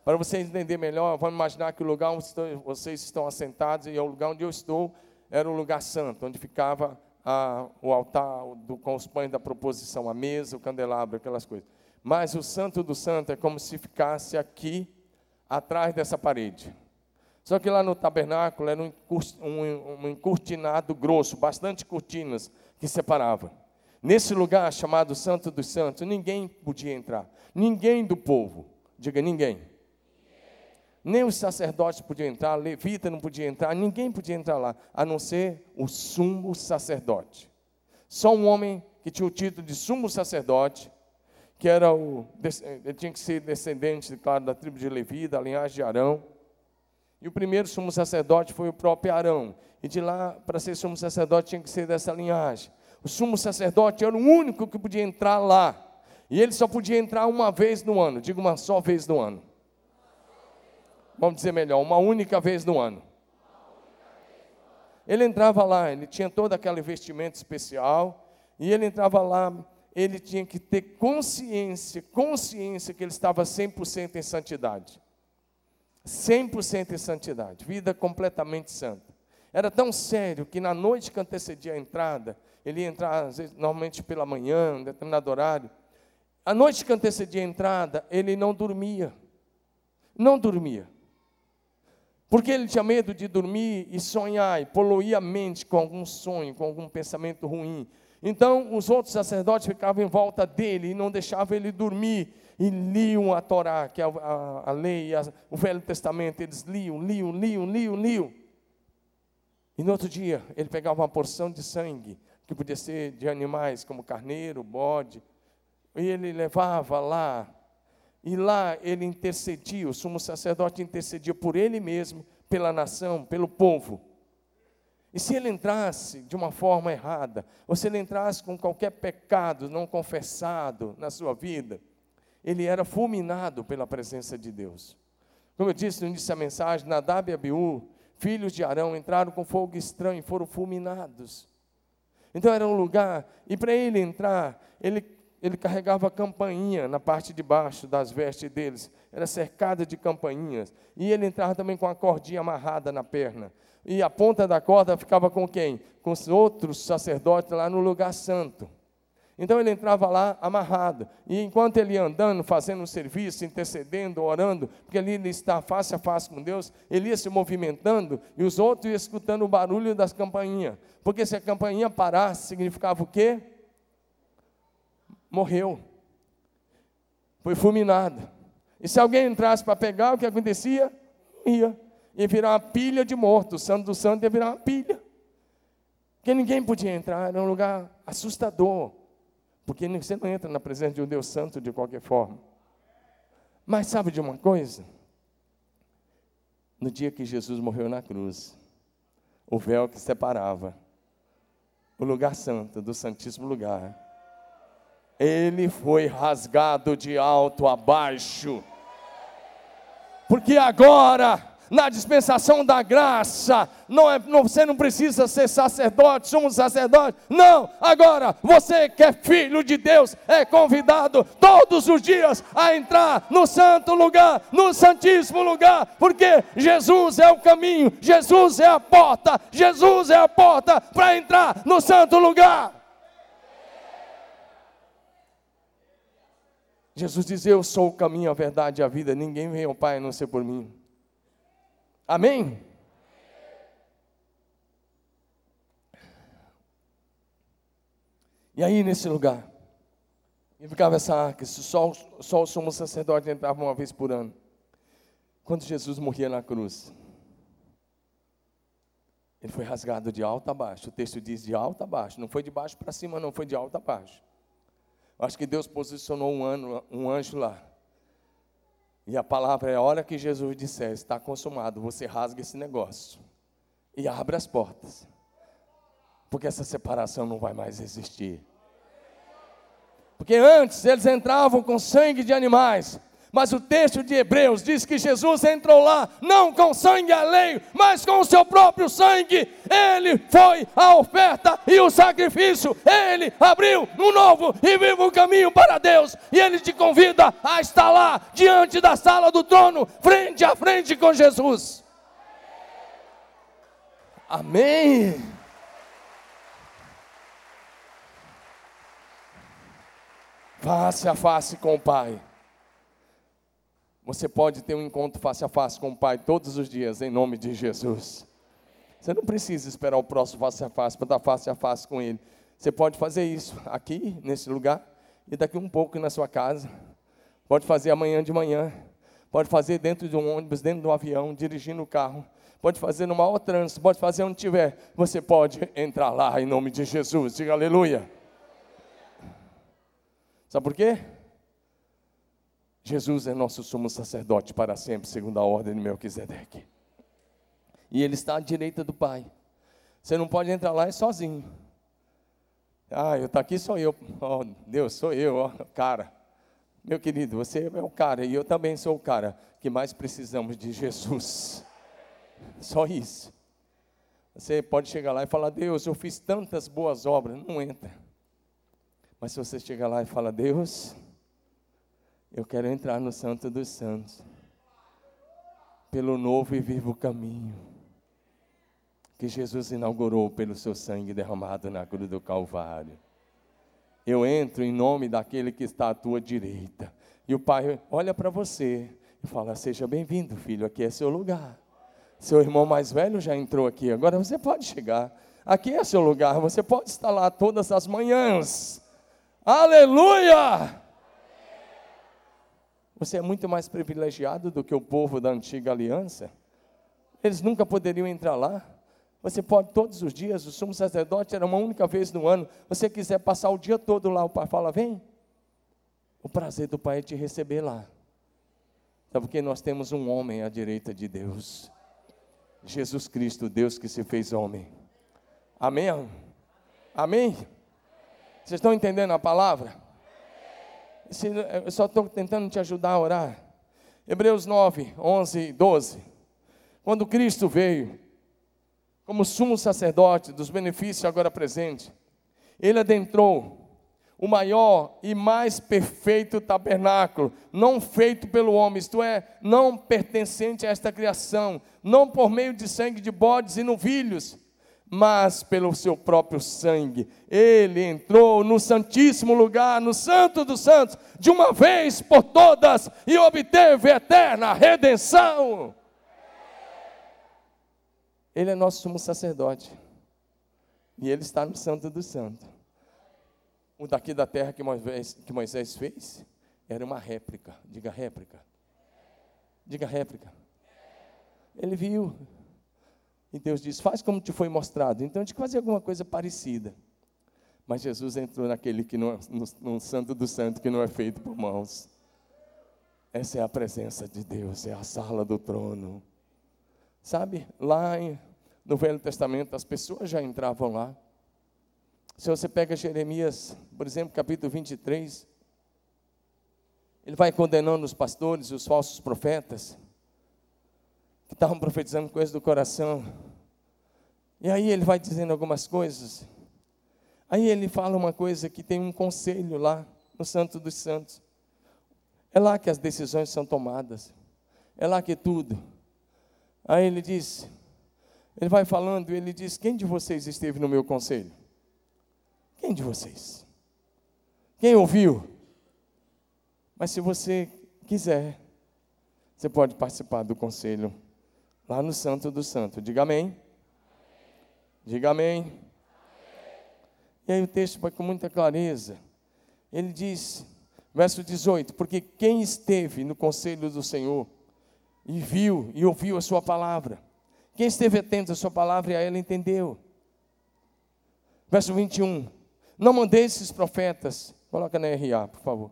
[0.04, 2.26] Para vocês entenderem melhor, vamos imaginar que o lugar onde
[2.64, 4.94] vocês estão assentados e é o lugar onde eu estou
[5.32, 10.08] era o lugar santo, onde ficava a, o altar do, com os pães da proposição,
[10.08, 11.68] a mesa, o candelabro, aquelas coisas.
[12.08, 14.88] Mas o santo do santo é como se ficasse aqui,
[15.50, 16.72] atrás dessa parede.
[17.44, 23.52] Só que lá no tabernáculo era um, encurtinado grosso, bastante cortinas que separava.
[24.04, 27.28] Nesse lugar chamado Santo dos Santos, ninguém podia entrar.
[27.56, 28.68] Ninguém do povo.
[29.00, 29.64] Diga ninguém.
[31.04, 35.18] Nem os sacerdotes podiam entrar, levita não podia entrar, ninguém podia entrar lá, a não
[35.18, 37.50] ser o sumo sacerdote.
[38.08, 40.92] Só um homem que tinha o título de sumo sacerdote,
[41.58, 42.28] que era o,
[42.84, 46.24] ele tinha que ser descendente, claro, da tribo de Levi, da linhagem de Arão.
[47.22, 49.56] E o primeiro sumo sacerdote foi o próprio Arão.
[49.82, 52.72] E de lá, para ser sumo sacerdote, tinha que ser dessa linhagem.
[53.04, 55.76] O sumo sacerdote era o único que podia entrar lá.
[56.30, 58.20] E ele só podia entrar uma vez no ano.
[58.20, 59.44] Diga uma só vez no ano.
[61.18, 63.02] Vamos dizer melhor, uma única vez no ano.
[65.08, 68.28] Ele entrava lá, ele tinha todo aquele vestimento especial.
[68.60, 69.54] E ele entrava lá,
[69.96, 75.02] ele tinha que ter consciência, consciência que ele estava 100% em santidade.
[76.06, 79.16] 100% em santidade, vida completamente santa.
[79.52, 84.04] Era tão sério que na noite que antecedia a entrada, ele ia entrar, vezes, normalmente
[84.04, 85.70] pela manhã, em determinado horário.
[86.46, 89.14] A noite que antecedia a entrada, ele não dormia.
[90.16, 90.88] Não dormia.
[92.30, 96.54] Porque ele tinha medo de dormir e sonhar, e poluir a mente com algum sonho,
[96.54, 97.88] com algum pensamento ruim.
[98.28, 102.34] Então, os outros sacerdotes ficavam em volta dele e não deixavam ele dormir.
[102.58, 106.42] E liam a Torá, que é a, a, a lei, a, o Velho Testamento.
[106.42, 108.34] Eles liam, liam, liam, liam, liam.
[109.78, 112.18] E no outro dia, ele pegava uma porção de sangue
[112.48, 115.22] que podia ser de animais como carneiro, bode,
[115.96, 117.48] e ele levava lá,
[118.24, 124.02] e lá ele intercedia, o sumo sacerdote intercedia por ele mesmo, pela nação, pelo povo.
[125.16, 129.70] E se ele entrasse de uma forma errada, ou se ele entrasse com qualquer pecado
[129.70, 131.80] não confessado na sua vida,
[132.44, 134.98] ele era fulminado pela presença de Deus.
[135.56, 137.88] Como eu disse no início da mensagem, Nadab e Abiú,
[138.18, 141.48] filhos de Arão, entraram com fogo estranho e foram fulminados.
[142.34, 145.02] Então era um lugar, e para ele entrar, ele,
[145.42, 151.10] ele carregava campainha na parte de baixo das vestes deles, era cercada de campainhas, e
[151.10, 153.50] ele entrava também com a cordinha amarrada na perna.
[153.86, 155.80] E a ponta da corda ficava com quem?
[156.02, 158.68] Com os outros sacerdotes lá no lugar santo.
[159.38, 161.08] Então ele entrava lá amarrado.
[161.28, 165.94] E enquanto ele ia andando, fazendo um serviço, intercedendo, orando, porque ali ele está face
[165.94, 169.94] a face com Deus, ele ia se movimentando e os outros iam escutando o barulho
[169.94, 170.78] das campainhas.
[171.04, 173.42] Porque se a campainha parasse, significava o quê?
[175.30, 175.80] Morreu.
[177.42, 178.28] Foi fulminado.
[178.80, 180.92] E se alguém entrasse para pegar, o que acontecia?
[181.46, 181.78] Ia.
[182.16, 183.62] Ia virar uma pilha de mortos.
[183.62, 185.02] O santo do santo ia virar uma pilha.
[186.18, 188.92] Porque ninguém podia entrar, era um lugar assustador.
[189.66, 192.40] Porque você não entra na presença de um Deus Santo de qualquer forma.
[193.66, 194.86] Mas sabe de uma coisa?
[196.80, 198.58] No dia que Jesus morreu na cruz,
[199.48, 200.76] o véu que separava
[201.98, 203.98] o lugar santo do Santíssimo Lugar,
[205.20, 208.64] ele foi rasgado de alto a baixo.
[210.28, 213.68] Porque agora na dispensação da graça.
[213.88, 217.18] Não é, não, você não precisa ser sacerdote, somos sacerdote.
[217.30, 223.28] Não, agora você que é filho de Deus é convidado todos os dias a entrar
[223.30, 229.40] no santo lugar, no santíssimo lugar, porque Jesus é o caminho, Jesus é a porta,
[229.52, 232.76] Jesus é a porta para entrar no santo lugar.
[236.96, 239.14] Jesus diz: Eu sou o caminho, a verdade e a vida.
[239.14, 240.72] Ninguém vem ao Pai a não ser por mim.
[242.08, 242.64] Amém?
[248.54, 249.52] E aí, nesse lugar,
[250.60, 251.92] e ficava essa arca, só,
[252.22, 254.34] só o sumo sacerdote entrava uma vez por ano.
[255.44, 256.94] Quando Jesus morria na cruz,
[259.42, 260.90] ele foi rasgado de alto a baixo.
[260.90, 262.20] O texto diz de alto a baixo.
[262.20, 264.24] Não foi de baixo para cima, não, foi de alto a baixo.
[265.20, 267.75] acho que Deus posicionou um, ano, um anjo lá
[269.08, 273.20] e a palavra é: a hora que Jesus disser está consumado, você rasga esse negócio
[273.96, 275.08] e abre as portas,
[276.30, 278.42] porque essa separação não vai mais existir.
[280.18, 283.00] Porque antes eles entravam com sangue de animais,
[283.36, 288.06] Mas o texto de Hebreus diz que Jesus entrou lá, não com sangue alheio, mas
[288.06, 289.54] com o seu próprio sangue.
[289.70, 292.78] Ele foi a oferta e o sacrifício.
[292.86, 296.16] Ele abriu um novo e vivo caminho para Deus.
[296.32, 300.96] E ele te convida a estar lá, diante da sala do trono, frente a frente
[300.96, 301.84] com Jesus.
[304.30, 305.22] Amém.
[310.62, 312.18] Face a face com o Pai.
[314.06, 317.10] Você pode ter um encontro face a face com o Pai todos os dias, em
[317.10, 318.28] nome de Jesus.
[319.00, 322.00] Você não precisa esperar o próximo face a face para estar face a face com
[322.00, 322.20] Ele.
[322.56, 324.88] Você pode fazer isso aqui, nesse lugar,
[325.28, 326.70] e daqui um pouco na sua casa.
[327.48, 328.72] Pode fazer amanhã de manhã.
[329.32, 332.24] Pode fazer dentro de um ônibus, dentro de um avião, dirigindo o carro.
[332.62, 334.78] Pode fazer no maior trânsito, pode fazer onde tiver.
[334.96, 337.36] Você pode entrar lá em nome de Jesus.
[337.36, 338.10] Diga aleluia.
[340.48, 340.98] Sabe por quê?
[342.88, 346.64] Jesus é nosso sumo sacerdote para sempre, segundo a ordem de Melquisedeque.
[347.90, 349.26] E ele está à direita do Pai.
[350.04, 351.52] Você não pode entrar lá sozinho.
[352.92, 353.96] Ah, eu estou aqui, sou eu.
[354.22, 356.14] Oh, Deus, sou eu, oh, cara.
[356.84, 360.56] Meu querido, você é o cara e eu também sou o cara que mais precisamos
[360.56, 361.66] de Jesus.
[362.62, 363.34] Só isso.
[364.36, 367.44] Você pode chegar lá e falar: Deus, eu fiz tantas boas obras.
[367.48, 367.92] Não entra.
[369.20, 370.96] Mas se você chegar lá e falar: Deus,
[372.36, 374.22] eu quero entrar no Santo dos Santos,
[375.90, 377.56] pelo novo e vivo caminho
[379.18, 383.00] que Jesus inaugurou pelo seu sangue derramado na cruz do Calvário.
[384.06, 386.94] Eu entro em nome daquele que está à tua direita.
[387.26, 388.92] E o Pai olha para você
[389.24, 391.58] e fala: Seja bem-vindo, filho, aqui é seu lugar.
[392.20, 395.16] Seu irmão mais velho já entrou aqui, agora você pode chegar.
[395.46, 398.82] Aqui é seu lugar, você pode estar lá todas as manhãs.
[399.46, 400.85] Aleluia!
[402.98, 406.32] Você é muito mais privilegiado do que o povo da antiga aliança.
[407.24, 408.66] Eles nunca poderiam entrar lá.
[409.22, 412.48] Você pode todos os dias, o sumo sacerdote era uma única vez no ano.
[412.70, 415.02] Você quiser passar o dia todo lá, o pai fala: vem.
[416.22, 417.86] O prazer do pai é te receber lá.
[419.12, 421.72] Sabe porque nós temos um homem à direita de Deus.
[422.64, 424.68] Jesus Cristo, Deus que se fez homem.
[425.60, 426.10] Amém?
[426.94, 427.34] Amém?
[428.44, 429.85] Vocês estão entendendo a palavra?
[431.64, 433.44] Eu só estou tentando te ajudar a orar.
[434.08, 436.00] Hebreus 9, 11 e 12.
[436.84, 438.00] Quando Cristo veio,
[439.06, 441.92] como sumo sacerdote dos benefícios agora presentes,
[442.60, 443.66] ele adentrou
[444.18, 450.70] o maior e mais perfeito tabernáculo, não feito pelo homem, isto é, não pertencente a
[450.70, 454.38] esta criação, não por meio de sangue de bodes e novilhos,
[454.96, 457.08] mas pelo seu próprio sangue.
[457.30, 463.18] Ele entrou no Santíssimo Lugar, no Santo dos Santos, de uma vez por todas e
[463.18, 465.76] obteve eterna redenção.
[468.34, 469.72] Ele é nosso sumo sacerdote.
[470.98, 472.48] E ele está no Santo dos Santos.
[473.78, 476.26] O daqui da terra que Moisés, que Moisés fez
[476.70, 477.58] era uma réplica.
[477.66, 478.42] Diga réplica.
[479.66, 480.32] Diga réplica.
[481.58, 482.16] Ele viu,
[483.36, 485.04] e Deus diz: Faz como te foi mostrado.
[485.04, 486.74] Então, a gente fazer alguma coisa parecida.
[487.68, 491.20] Mas Jesus entrou naquele que não, no, no santo do santo que não é feito
[491.20, 491.90] por mãos.
[493.12, 496.02] Essa é a presença de Deus, é a sala do trono.
[497.02, 498.18] Sabe, lá em,
[498.64, 500.96] no Velho Testamento, as pessoas já entravam lá.
[502.18, 505.28] Se você pega Jeremias, por exemplo, capítulo 23,
[507.06, 509.78] ele vai condenando os pastores e os falsos profetas
[511.28, 513.04] que estavam profetizando coisas do coração.
[514.40, 516.28] E aí ele vai dizendo algumas coisas.
[517.30, 519.86] Aí ele fala uma coisa que tem um conselho lá
[520.18, 521.22] no Santo dos Santos.
[522.32, 524.14] É lá que as decisões são tomadas.
[524.78, 525.58] É lá que tudo.
[526.68, 527.50] Aí ele diz,
[528.40, 531.32] ele vai falando, ele diz: Quem de vocês esteve no meu conselho?
[532.58, 533.46] Quem de vocês?
[534.58, 535.24] Quem ouviu?
[536.78, 537.50] Mas se você
[537.86, 538.40] quiser,
[539.38, 540.94] você pode participar do conselho
[541.68, 542.82] lá no Santo do Santo.
[542.82, 543.36] Diga amém.
[544.86, 545.42] Diga amém.
[545.42, 545.66] amém.
[547.28, 548.98] E aí o texto vai com muita clareza.
[549.74, 550.46] Ele diz,
[550.94, 554.28] verso 18: Porque quem esteve no conselho do Senhor
[555.06, 557.00] e viu e ouviu a sua palavra,
[557.56, 559.78] quem esteve atento à sua palavra e a ela entendeu.
[561.50, 562.28] Verso 21.
[562.78, 565.72] Não mandei esses profetas, coloca na RA, por favor.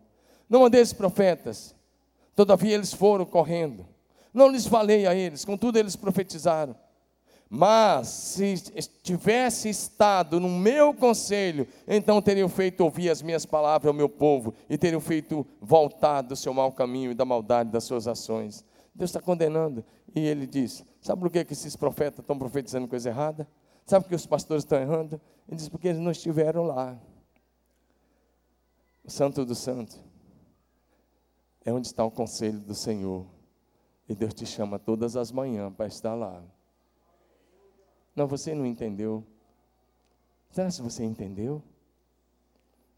[0.50, 1.76] Não mandei esses profetas,
[2.36, 3.86] todavia eles foram correndo.
[4.34, 6.76] Não lhes falei a eles, contudo eles profetizaram.
[7.56, 8.56] Mas se
[9.04, 14.56] tivesse estado no meu conselho, então teriam feito ouvir as minhas palavras ao meu povo
[14.68, 18.66] e teriam feito voltar do seu mau caminho e da maldade das suas ações.
[18.96, 19.86] Deus está condenando.
[20.16, 23.48] E ele diz: Sabe por que, que esses profetas estão profetizando coisa errada?
[23.86, 25.22] Sabe por que os pastores estão errando?
[25.48, 26.98] Ele diz: Porque eles não estiveram lá.
[29.04, 29.96] O Santo do Santo
[31.66, 33.26] é onde está o conselho do Senhor.
[34.14, 36.40] E Deus te chama todas as manhãs para estar lá.
[38.16, 39.26] Não, você não entendeu.
[40.52, 41.64] Será que você entendeu?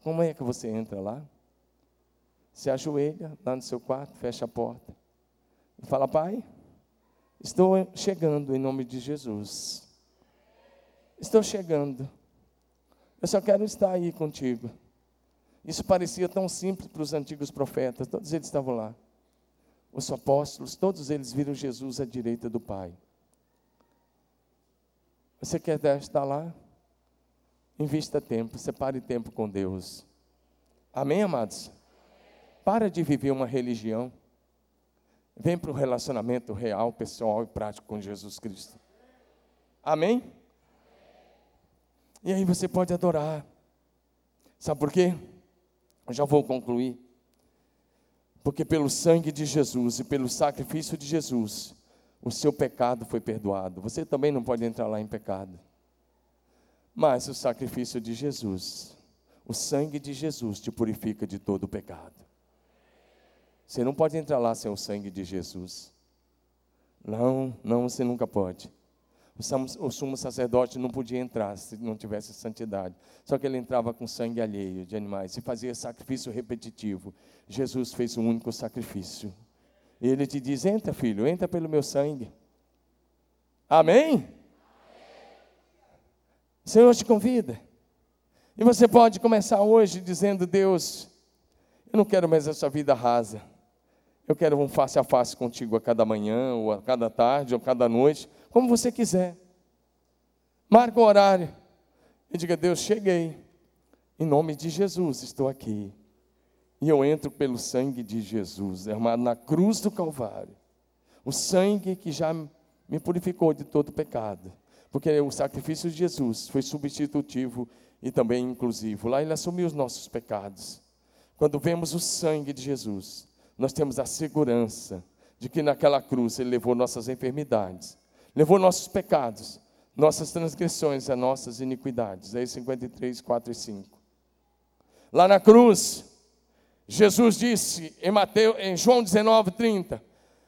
[0.02, 1.26] Como é que você entra lá?
[2.52, 4.94] Se ajoelha lá no seu quarto, fecha a porta
[5.82, 6.44] e fala: Pai,
[7.40, 9.88] estou chegando em nome de Jesus.
[11.18, 12.06] Estou chegando.
[13.22, 14.70] Eu só quero estar aí contigo.
[15.64, 18.94] Isso parecia tão simples para os antigos profetas, todos eles estavam lá.
[19.92, 22.92] Os apóstolos, todos eles viram Jesus à direita do Pai.
[25.40, 26.54] Você quer estar lá?
[27.78, 30.06] Invista tempo, separe tempo com Deus.
[30.92, 31.70] Amém, amados?
[32.64, 34.12] Para de viver uma religião.
[35.36, 38.80] Vem para o relacionamento real, pessoal e prático com Jesus Cristo.
[39.82, 40.32] Amém?
[42.24, 43.46] E aí você pode adorar.
[44.58, 45.14] Sabe por quê?
[46.08, 46.98] Eu já vou concluir.
[48.46, 51.74] Porque pelo sangue de Jesus e pelo sacrifício de Jesus,
[52.22, 53.80] o seu pecado foi perdoado.
[53.80, 55.58] Você também não pode entrar lá em pecado.
[56.94, 58.96] Mas o sacrifício de Jesus,
[59.44, 62.14] o sangue de Jesus te purifica de todo o pecado.
[63.66, 65.92] Você não pode entrar lá sem o sangue de Jesus.
[67.04, 68.70] Não, não, você nunca pode.
[69.78, 72.94] O sumo sacerdote não podia entrar se não tivesse santidade.
[73.22, 77.14] Só que ele entrava com sangue alheio de animais e fazia sacrifício repetitivo.
[77.46, 79.34] Jesus fez um único sacrifício.
[80.00, 82.32] E ele te diz: entra, filho, entra pelo meu sangue.
[83.68, 84.26] Amém?
[86.64, 87.60] O Senhor te convida.
[88.56, 91.10] E você pode começar hoje dizendo: Deus,
[91.92, 93.42] eu não quero mais essa vida rasa.
[94.26, 97.60] Eu quero um face a face contigo a cada manhã, ou a cada tarde, ou
[97.60, 99.36] a cada noite, como você quiser.
[100.68, 101.54] Marca o horário
[102.30, 103.44] e diga: Deus, cheguei.
[104.18, 105.92] Em nome de Jesus, estou aqui.
[106.80, 110.56] E eu entro pelo sangue de Jesus, derramado na cruz do Calvário.
[111.24, 112.32] O sangue que já
[112.88, 114.52] me purificou de todo pecado.
[114.90, 117.68] Porque o sacrifício de Jesus foi substitutivo
[118.02, 119.08] e também inclusivo.
[119.08, 120.82] Lá ele assumiu os nossos pecados.
[121.36, 125.02] Quando vemos o sangue de Jesus, nós temos a segurança
[125.38, 127.98] de que naquela cruz ele levou nossas enfermidades,
[128.34, 129.60] levou nossos pecados,
[129.96, 132.34] nossas transgressões, as nossas iniquidades.
[132.34, 133.98] Aí 53, 4 e 5.
[135.12, 136.04] Lá na cruz,
[136.86, 140.02] Jesus disse em, Mateus, em João 19, 30,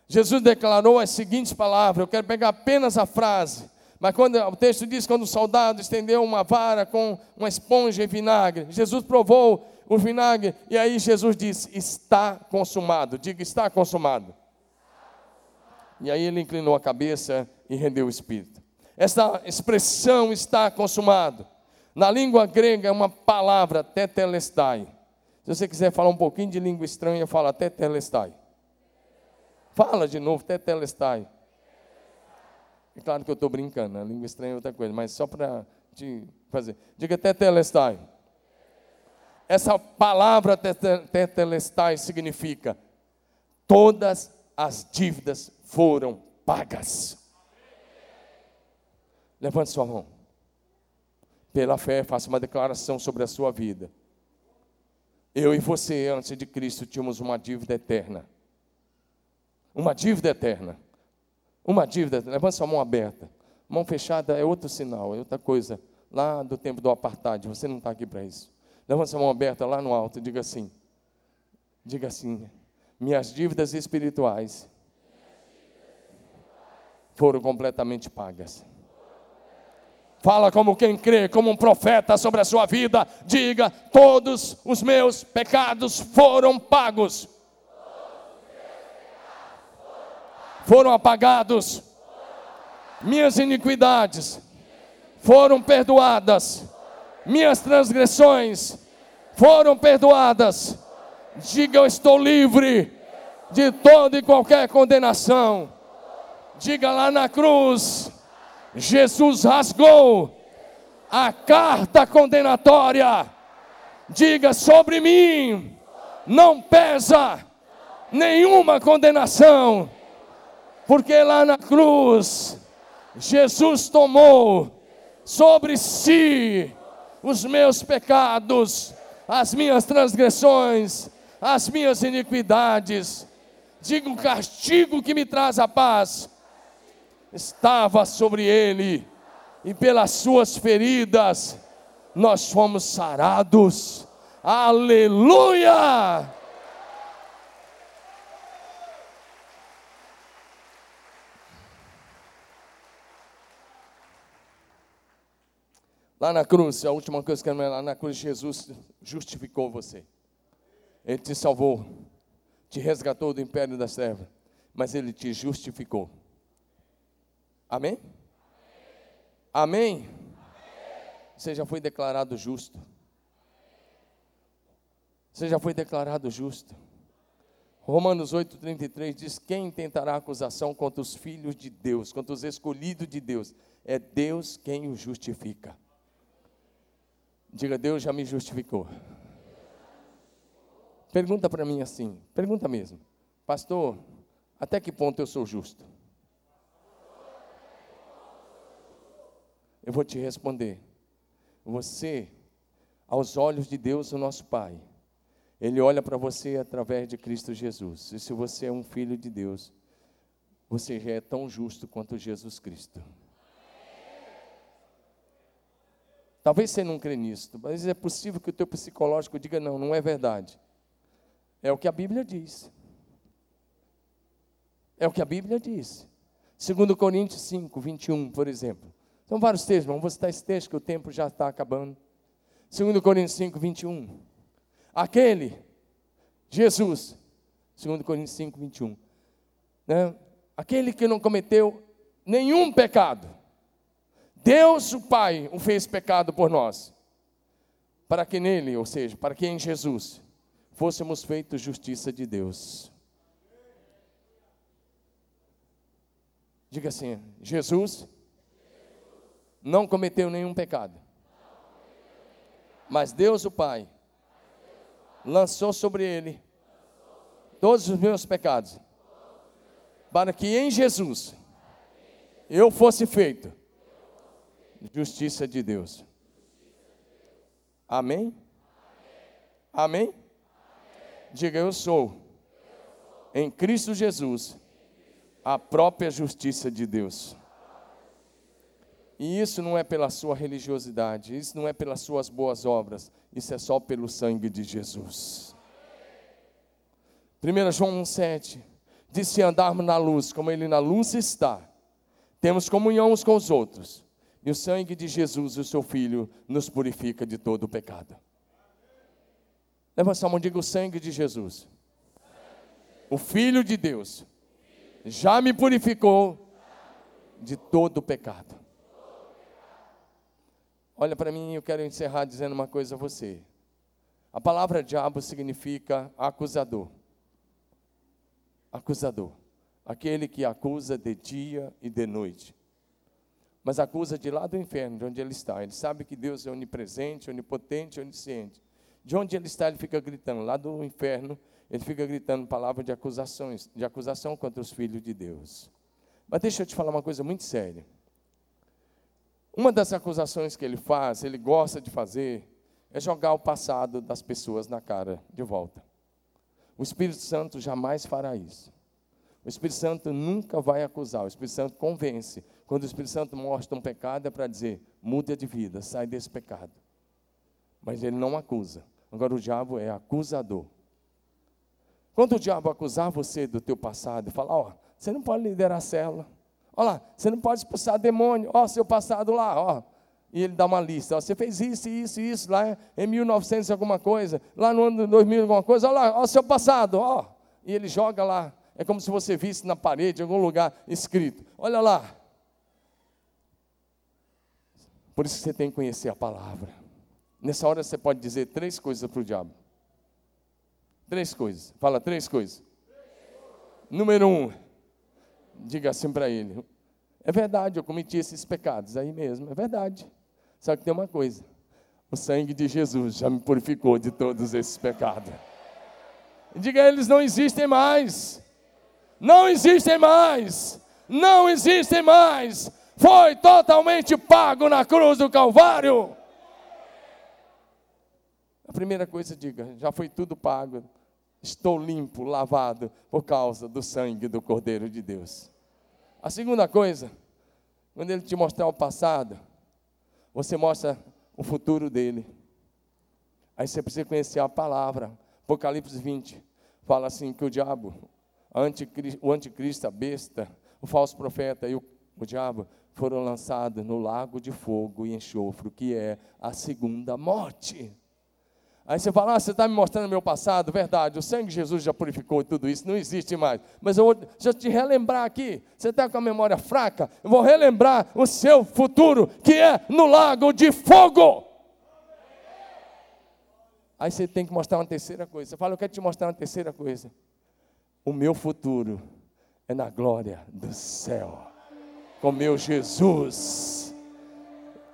[0.06, 4.86] Jesus declarou as seguintes palavras, eu quero pegar apenas a frase, mas quando o texto
[4.86, 9.98] diz quando o soldado estendeu uma vara com uma esponja e vinagre, Jesus provou o
[9.98, 13.18] vinagre e aí Jesus disse: "Está consumado".
[13.18, 14.34] Diga: "Está consumado".
[16.00, 18.62] E aí ele inclinou a cabeça e rendeu o espírito.
[18.96, 21.46] Essa expressão está consumado.
[21.94, 24.86] Na língua grega é uma palavra tetelestai
[25.48, 28.34] se você quiser falar um pouquinho de língua estranha, fala até telestai.
[29.72, 31.26] Fala de novo, até telestai.
[32.94, 35.64] É claro que eu estou brincando, a língua estranha é outra coisa, mas só para
[35.94, 36.76] te fazer.
[36.98, 37.98] Diga até telestai.
[39.48, 42.76] Essa palavra tetelestai significa
[43.66, 47.16] todas as dívidas foram pagas.
[49.40, 50.06] Levante sua mão.
[51.52, 53.90] Pela fé, faça uma declaração sobre a sua vida.
[55.34, 58.26] Eu e você, antes de Cristo, tínhamos uma dívida eterna.
[59.74, 60.78] Uma dívida eterna.
[61.64, 63.30] Uma dívida, levanta sua mão aberta.
[63.68, 65.80] Mão fechada é outro sinal, é outra coisa.
[66.10, 68.50] Lá do tempo do apartheid, você não está aqui para isso.
[68.88, 70.70] Levanta sua mão aberta lá no alto e diga assim.
[71.84, 72.48] Diga assim:
[72.98, 74.68] minhas dívidas espirituais
[77.14, 78.64] foram completamente pagas.
[80.20, 83.06] Fala como quem crê, como um profeta sobre a sua vida.
[83.26, 87.28] Diga: todos os meus pecados foram pagos.
[90.64, 91.82] Foram apagados.
[93.02, 94.40] Minhas iniquidades
[95.18, 96.67] foram perdoadas.
[97.28, 98.78] Minhas transgressões
[99.34, 100.78] foram perdoadas.
[101.36, 102.92] Diga: eu estou livre
[103.50, 105.72] de toda e qualquer condenação.
[106.58, 108.10] Diga lá na cruz
[108.74, 110.34] Jesus rasgou
[111.10, 113.26] a carta condenatória.
[114.08, 115.76] Diga sobre mim,
[116.26, 117.44] não pesa
[118.10, 119.90] nenhuma condenação,
[120.86, 122.58] porque lá na cruz
[123.16, 124.82] Jesus tomou
[125.24, 126.74] sobre si
[127.22, 128.94] os meus pecados,
[129.26, 131.10] as minhas transgressões,
[131.40, 133.26] as minhas iniquidades.
[133.80, 136.28] Diga o castigo que me traz a paz
[137.32, 139.06] estava sobre ele,
[139.64, 141.58] e pelas suas feridas
[142.14, 144.06] nós fomos sarados.
[144.42, 146.37] Aleluia!
[156.20, 160.04] Lá na cruz, a última coisa que eu lá na cruz, Jesus justificou você.
[161.04, 161.86] Ele te salvou,
[162.68, 164.26] te resgatou do império das trevas,
[164.74, 166.10] mas ele te justificou.
[167.68, 167.98] Amém?
[169.52, 169.96] Amém?
[169.96, 170.18] Amém?
[171.36, 172.80] Você já foi declarado justo.
[175.32, 176.74] Você já foi declarado justo.
[177.80, 183.20] Romanos 8,33 diz: Quem tentará acusação contra os filhos de Deus, contra os escolhidos de
[183.20, 183.54] Deus?
[183.84, 185.78] É Deus quem o justifica.
[187.52, 188.86] Diga, Deus já me justificou.
[191.12, 193.00] Pergunta para mim assim, pergunta mesmo,
[193.46, 193.98] pastor,
[194.60, 195.84] até que ponto eu sou justo?
[199.82, 200.78] Eu vou te responder.
[201.64, 202.30] Você,
[203.06, 204.78] aos olhos de Deus, o nosso Pai,
[205.58, 208.12] Ele olha para você através de Cristo Jesus.
[208.12, 209.72] E se você é um filho de Deus,
[210.68, 213.02] você já é tão justo quanto Jesus Cristo.
[216.48, 219.94] Talvez você não crê nisso, mas é possível que o teu psicológico diga: não, não
[219.94, 220.58] é verdade.
[221.62, 222.72] É o que a Bíblia diz.
[224.96, 226.08] É o que a Bíblia diz.
[226.56, 228.90] Segundo Coríntios 5, 21, por exemplo.
[229.26, 231.94] São vários textos, vamos citar esse texto que o tempo já está acabando.
[232.70, 234.18] Segundo Coríntios 5, 21.
[234.94, 235.62] Aquele,
[236.48, 237.18] Jesus,
[237.76, 238.96] segundo Coríntios 5, 21.
[239.86, 240.16] Né?
[240.56, 241.82] Aquele que não cometeu
[242.24, 243.36] nenhum pecado
[244.42, 246.94] Deus, o Pai, o fez pecado por nós,
[248.08, 250.22] para que nele, ou seja, para que em Jesus,
[250.72, 252.92] fôssemos feitos justiça de Deus.
[256.70, 258.08] Diga assim: Jesus
[259.62, 260.98] não cometeu nenhum pecado,
[262.88, 263.88] mas Deus, o Pai,
[265.24, 266.40] lançou sobre ele
[267.60, 268.78] todos os meus pecados,
[270.12, 271.34] para que em Jesus
[272.48, 273.52] eu fosse feito
[274.92, 276.04] justiça de Deus.
[277.88, 278.34] Amém?
[279.72, 280.12] Amém?
[281.32, 282.20] Diga eu sou,
[283.34, 284.58] em Cristo Jesus,
[285.44, 287.36] a própria justiça de Deus.
[289.18, 293.52] E isso não é pela sua religiosidade, isso não é pelas suas boas obras, isso
[293.52, 295.56] é só pelo sangue de Jesus.
[297.42, 298.60] 1 João 1,7
[299.10, 301.60] diz: Se andarmos na luz, como Ele na luz está,
[302.40, 304.07] temos comunhão uns com os outros
[304.42, 308.16] e o sangue de Jesus, o seu Filho, nos purifica de todo o pecado.
[309.96, 311.68] Levanta a mão diga o sangue de Jesus.
[313.10, 314.24] O Filho de Deus
[315.04, 316.52] já me purificou
[317.40, 318.54] de todo o pecado.
[320.96, 323.42] Olha para mim, eu quero encerrar dizendo uma coisa a você.
[324.32, 326.88] A palavra diabo significa acusador.
[328.70, 329.32] Acusador.
[329.84, 332.57] Aquele que acusa de dia e de noite
[333.68, 335.62] mas acusa de lá do inferno, de onde ele está.
[335.62, 338.62] Ele sabe que Deus é onipresente, onipotente, onisciente.
[339.04, 340.40] De onde ele está, ele fica gritando.
[340.40, 341.38] Lá do inferno,
[341.70, 345.70] ele fica gritando palavras de acusações, de acusação contra os filhos de Deus.
[346.26, 347.84] Mas deixa eu te falar uma coisa muito séria.
[349.54, 352.48] Uma das acusações que ele faz, ele gosta de fazer,
[352.90, 355.84] é jogar o passado das pessoas na cara de volta.
[356.78, 358.72] O Espírito Santo jamais fará isso.
[359.44, 362.42] O Espírito Santo nunca vai acusar, o Espírito Santo convence.
[362.68, 366.28] Quando o Espírito Santo mostra um pecado, é para dizer: muda de vida, sai desse
[366.28, 366.70] pecado.
[367.82, 368.84] Mas ele não acusa.
[369.10, 370.66] Agora o diabo é acusador.
[372.14, 375.80] Quando o diabo acusar você do teu passado falar: ó, você não pode liderar a
[375.80, 376.28] célula.
[376.76, 378.50] Olha lá, você não pode expulsar demônio.
[378.52, 379.82] Ó, seu passado lá, ó.
[380.30, 381.16] E ele dá uma lista.
[381.16, 385.40] Ó, você fez isso, isso, isso lá em 1900 alguma coisa, lá no ano 2000
[385.40, 385.88] alguma coisa.
[385.88, 387.24] Olha lá, ó, seu passado, ó.
[387.64, 391.44] E ele joga lá é como se você visse na parede, em algum lugar, escrito:
[391.58, 392.17] Olha lá.
[395.18, 396.68] Por isso você tem que conhecer a palavra.
[397.42, 399.52] Nessa hora você pode dizer três coisas para o diabo.
[401.10, 401.74] Três coisas.
[401.80, 402.62] Fala três coisas.
[403.90, 404.52] Número um,
[405.56, 406.64] diga assim para ele:
[407.24, 410.08] É verdade, eu cometi esses pecados aí mesmo, é verdade.
[410.60, 411.44] Só que tem uma coisa:
[412.12, 415.34] o sangue de Jesus já me purificou de todos esses pecados.
[416.54, 418.40] Diga, eles não existem mais.
[419.18, 420.80] Não existem mais.
[421.08, 422.70] Não existem mais.
[422.98, 426.16] Foi totalmente pago na cruz do Calvário.
[428.66, 430.82] A primeira coisa, diga: já foi tudo pago.
[431.40, 435.48] Estou limpo, lavado, por causa do sangue do Cordeiro de Deus.
[436.20, 437.12] A segunda coisa,
[437.94, 439.38] quando ele te mostrar o passado,
[440.34, 440.98] você mostra
[441.36, 442.26] o futuro dele.
[443.56, 445.16] Aí você precisa conhecer a palavra.
[445.44, 446.42] Apocalipse 20
[446.82, 448.10] fala assim que o diabo,
[449.22, 450.50] o anticristo, a besta,
[450.80, 451.84] o falso profeta e o,
[452.16, 452.66] o diabo
[452.98, 457.96] foram lançados no lago de fogo e enxofre, que é a segunda morte.
[458.84, 461.82] Aí você fala, ah, você está me mostrando meu passado, verdade, o sangue de Jesus
[461.82, 463.60] já purificou tudo isso, não existe mais.
[463.80, 467.42] Mas eu vou eu te relembrar aqui, você está com a memória fraca, eu vou
[467.42, 471.44] relembrar o seu futuro, que é no lago de fogo.
[473.98, 475.50] Aí você tem que mostrar uma terceira coisa.
[475.50, 477.10] Você fala, eu quero te mostrar uma terceira coisa.
[478.04, 479.02] O meu futuro
[479.68, 481.47] é na glória do céu,
[482.20, 483.78] com meu Jesus.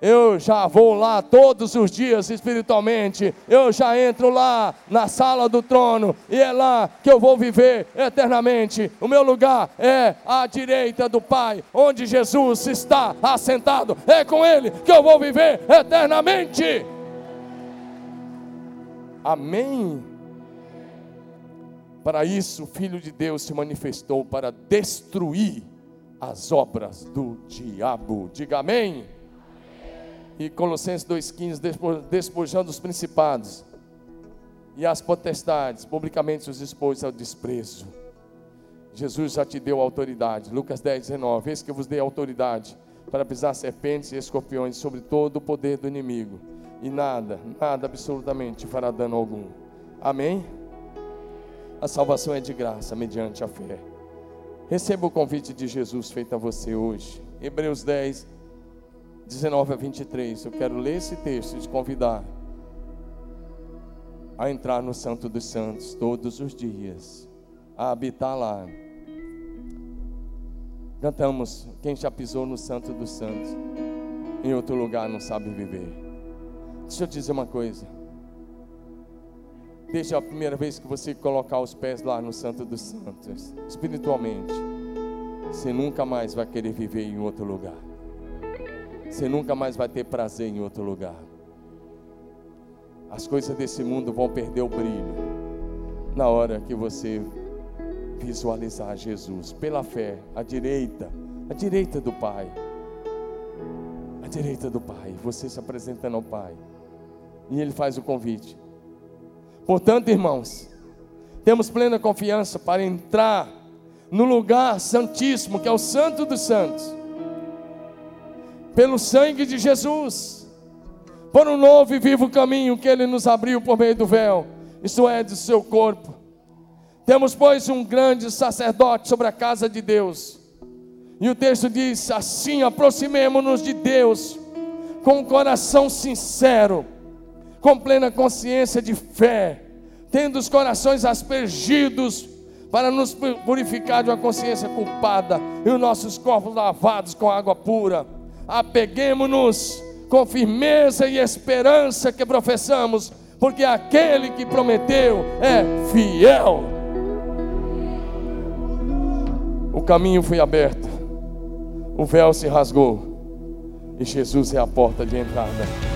[0.01, 3.33] Eu já vou lá todos os dias espiritualmente.
[3.47, 7.87] Eu já entro lá na sala do trono e é lá que eu vou viver
[7.95, 8.91] eternamente.
[8.99, 13.97] O meu lugar é à direita do Pai, onde Jesus está assentado.
[14.05, 16.85] É com Ele que eu vou viver eternamente.
[19.23, 20.03] Amém.
[22.03, 25.63] Para isso, o Filho de Deus se manifestou para destruir
[26.29, 28.29] as obras do diabo.
[28.33, 29.05] Diga amém.
[30.37, 33.63] E Colossenses 2,15, despojando os principados
[34.75, 37.87] e as potestades, publicamente os expôs ao desprezo.
[38.93, 40.53] Jesus já te deu autoridade.
[40.53, 41.49] Lucas 10, 19.
[41.49, 42.77] Eis que eu vos dei autoridade
[43.11, 46.39] para pisar serpentes e escorpiões sobre todo o poder do inimigo.
[46.81, 49.45] E nada, nada absolutamente fará dano algum.
[50.01, 50.45] Amém?
[51.81, 53.94] A salvação é de graça, mediante a fé.
[54.67, 57.21] Receba o convite de Jesus feito a você hoje.
[57.39, 58.27] Hebreus 10,
[59.27, 60.45] 19 a 23.
[60.45, 62.23] Eu quero ler esse texto e te convidar
[64.37, 67.29] a entrar no Santo dos Santos todos os dias,
[67.77, 68.65] a habitar lá.
[70.99, 73.55] Cantamos, quem já pisou no Santo dos Santos,
[74.43, 75.93] em outro lugar não sabe viver.
[76.87, 77.94] Deixa eu dizer uma coisa.
[79.95, 84.53] Desde a primeira vez que você colocar os pés lá no Santo dos Santos, espiritualmente,
[85.47, 87.95] você nunca mais vai querer viver em outro lugar
[89.15, 91.15] você nunca mais vai ter prazer em outro lugar.
[93.09, 95.15] As coisas desse mundo vão perder o brilho
[96.13, 97.21] na hora que você
[98.19, 101.09] visualizar Jesus pela fé, à direita,
[101.49, 102.51] à direita do Pai.
[104.21, 106.53] À direita do Pai, você se apresentando ao Pai.
[107.49, 108.57] E ele faz o convite.
[109.65, 110.69] Portanto, irmãos,
[111.43, 113.49] temos plena confiança para entrar
[114.11, 116.95] no lugar santíssimo, que é o Santo dos Santos
[118.75, 120.45] pelo sangue de Jesus,
[121.31, 124.45] por um novo e vivo caminho que Ele nos abriu por meio do véu,
[124.83, 126.13] isto é, do seu corpo.
[127.05, 130.39] Temos, pois, um grande sacerdote sobre a casa de Deus.
[131.21, 134.37] E o texto diz: assim aproximemo-nos de Deus
[135.03, 136.85] com um coração sincero,
[137.65, 139.59] com plena consciência de fé,
[140.11, 142.29] tendo os corações aspergidos
[142.71, 148.05] para nos purificar de uma consciência culpada e os nossos corpos lavados com água pura
[148.47, 156.63] apeguemos-nos com firmeza e esperança que professamos, porque aquele que prometeu é fiel.
[159.73, 160.87] O caminho foi aberto,
[161.97, 165.94] o véu se rasgou, e Jesus é a porta de entrada.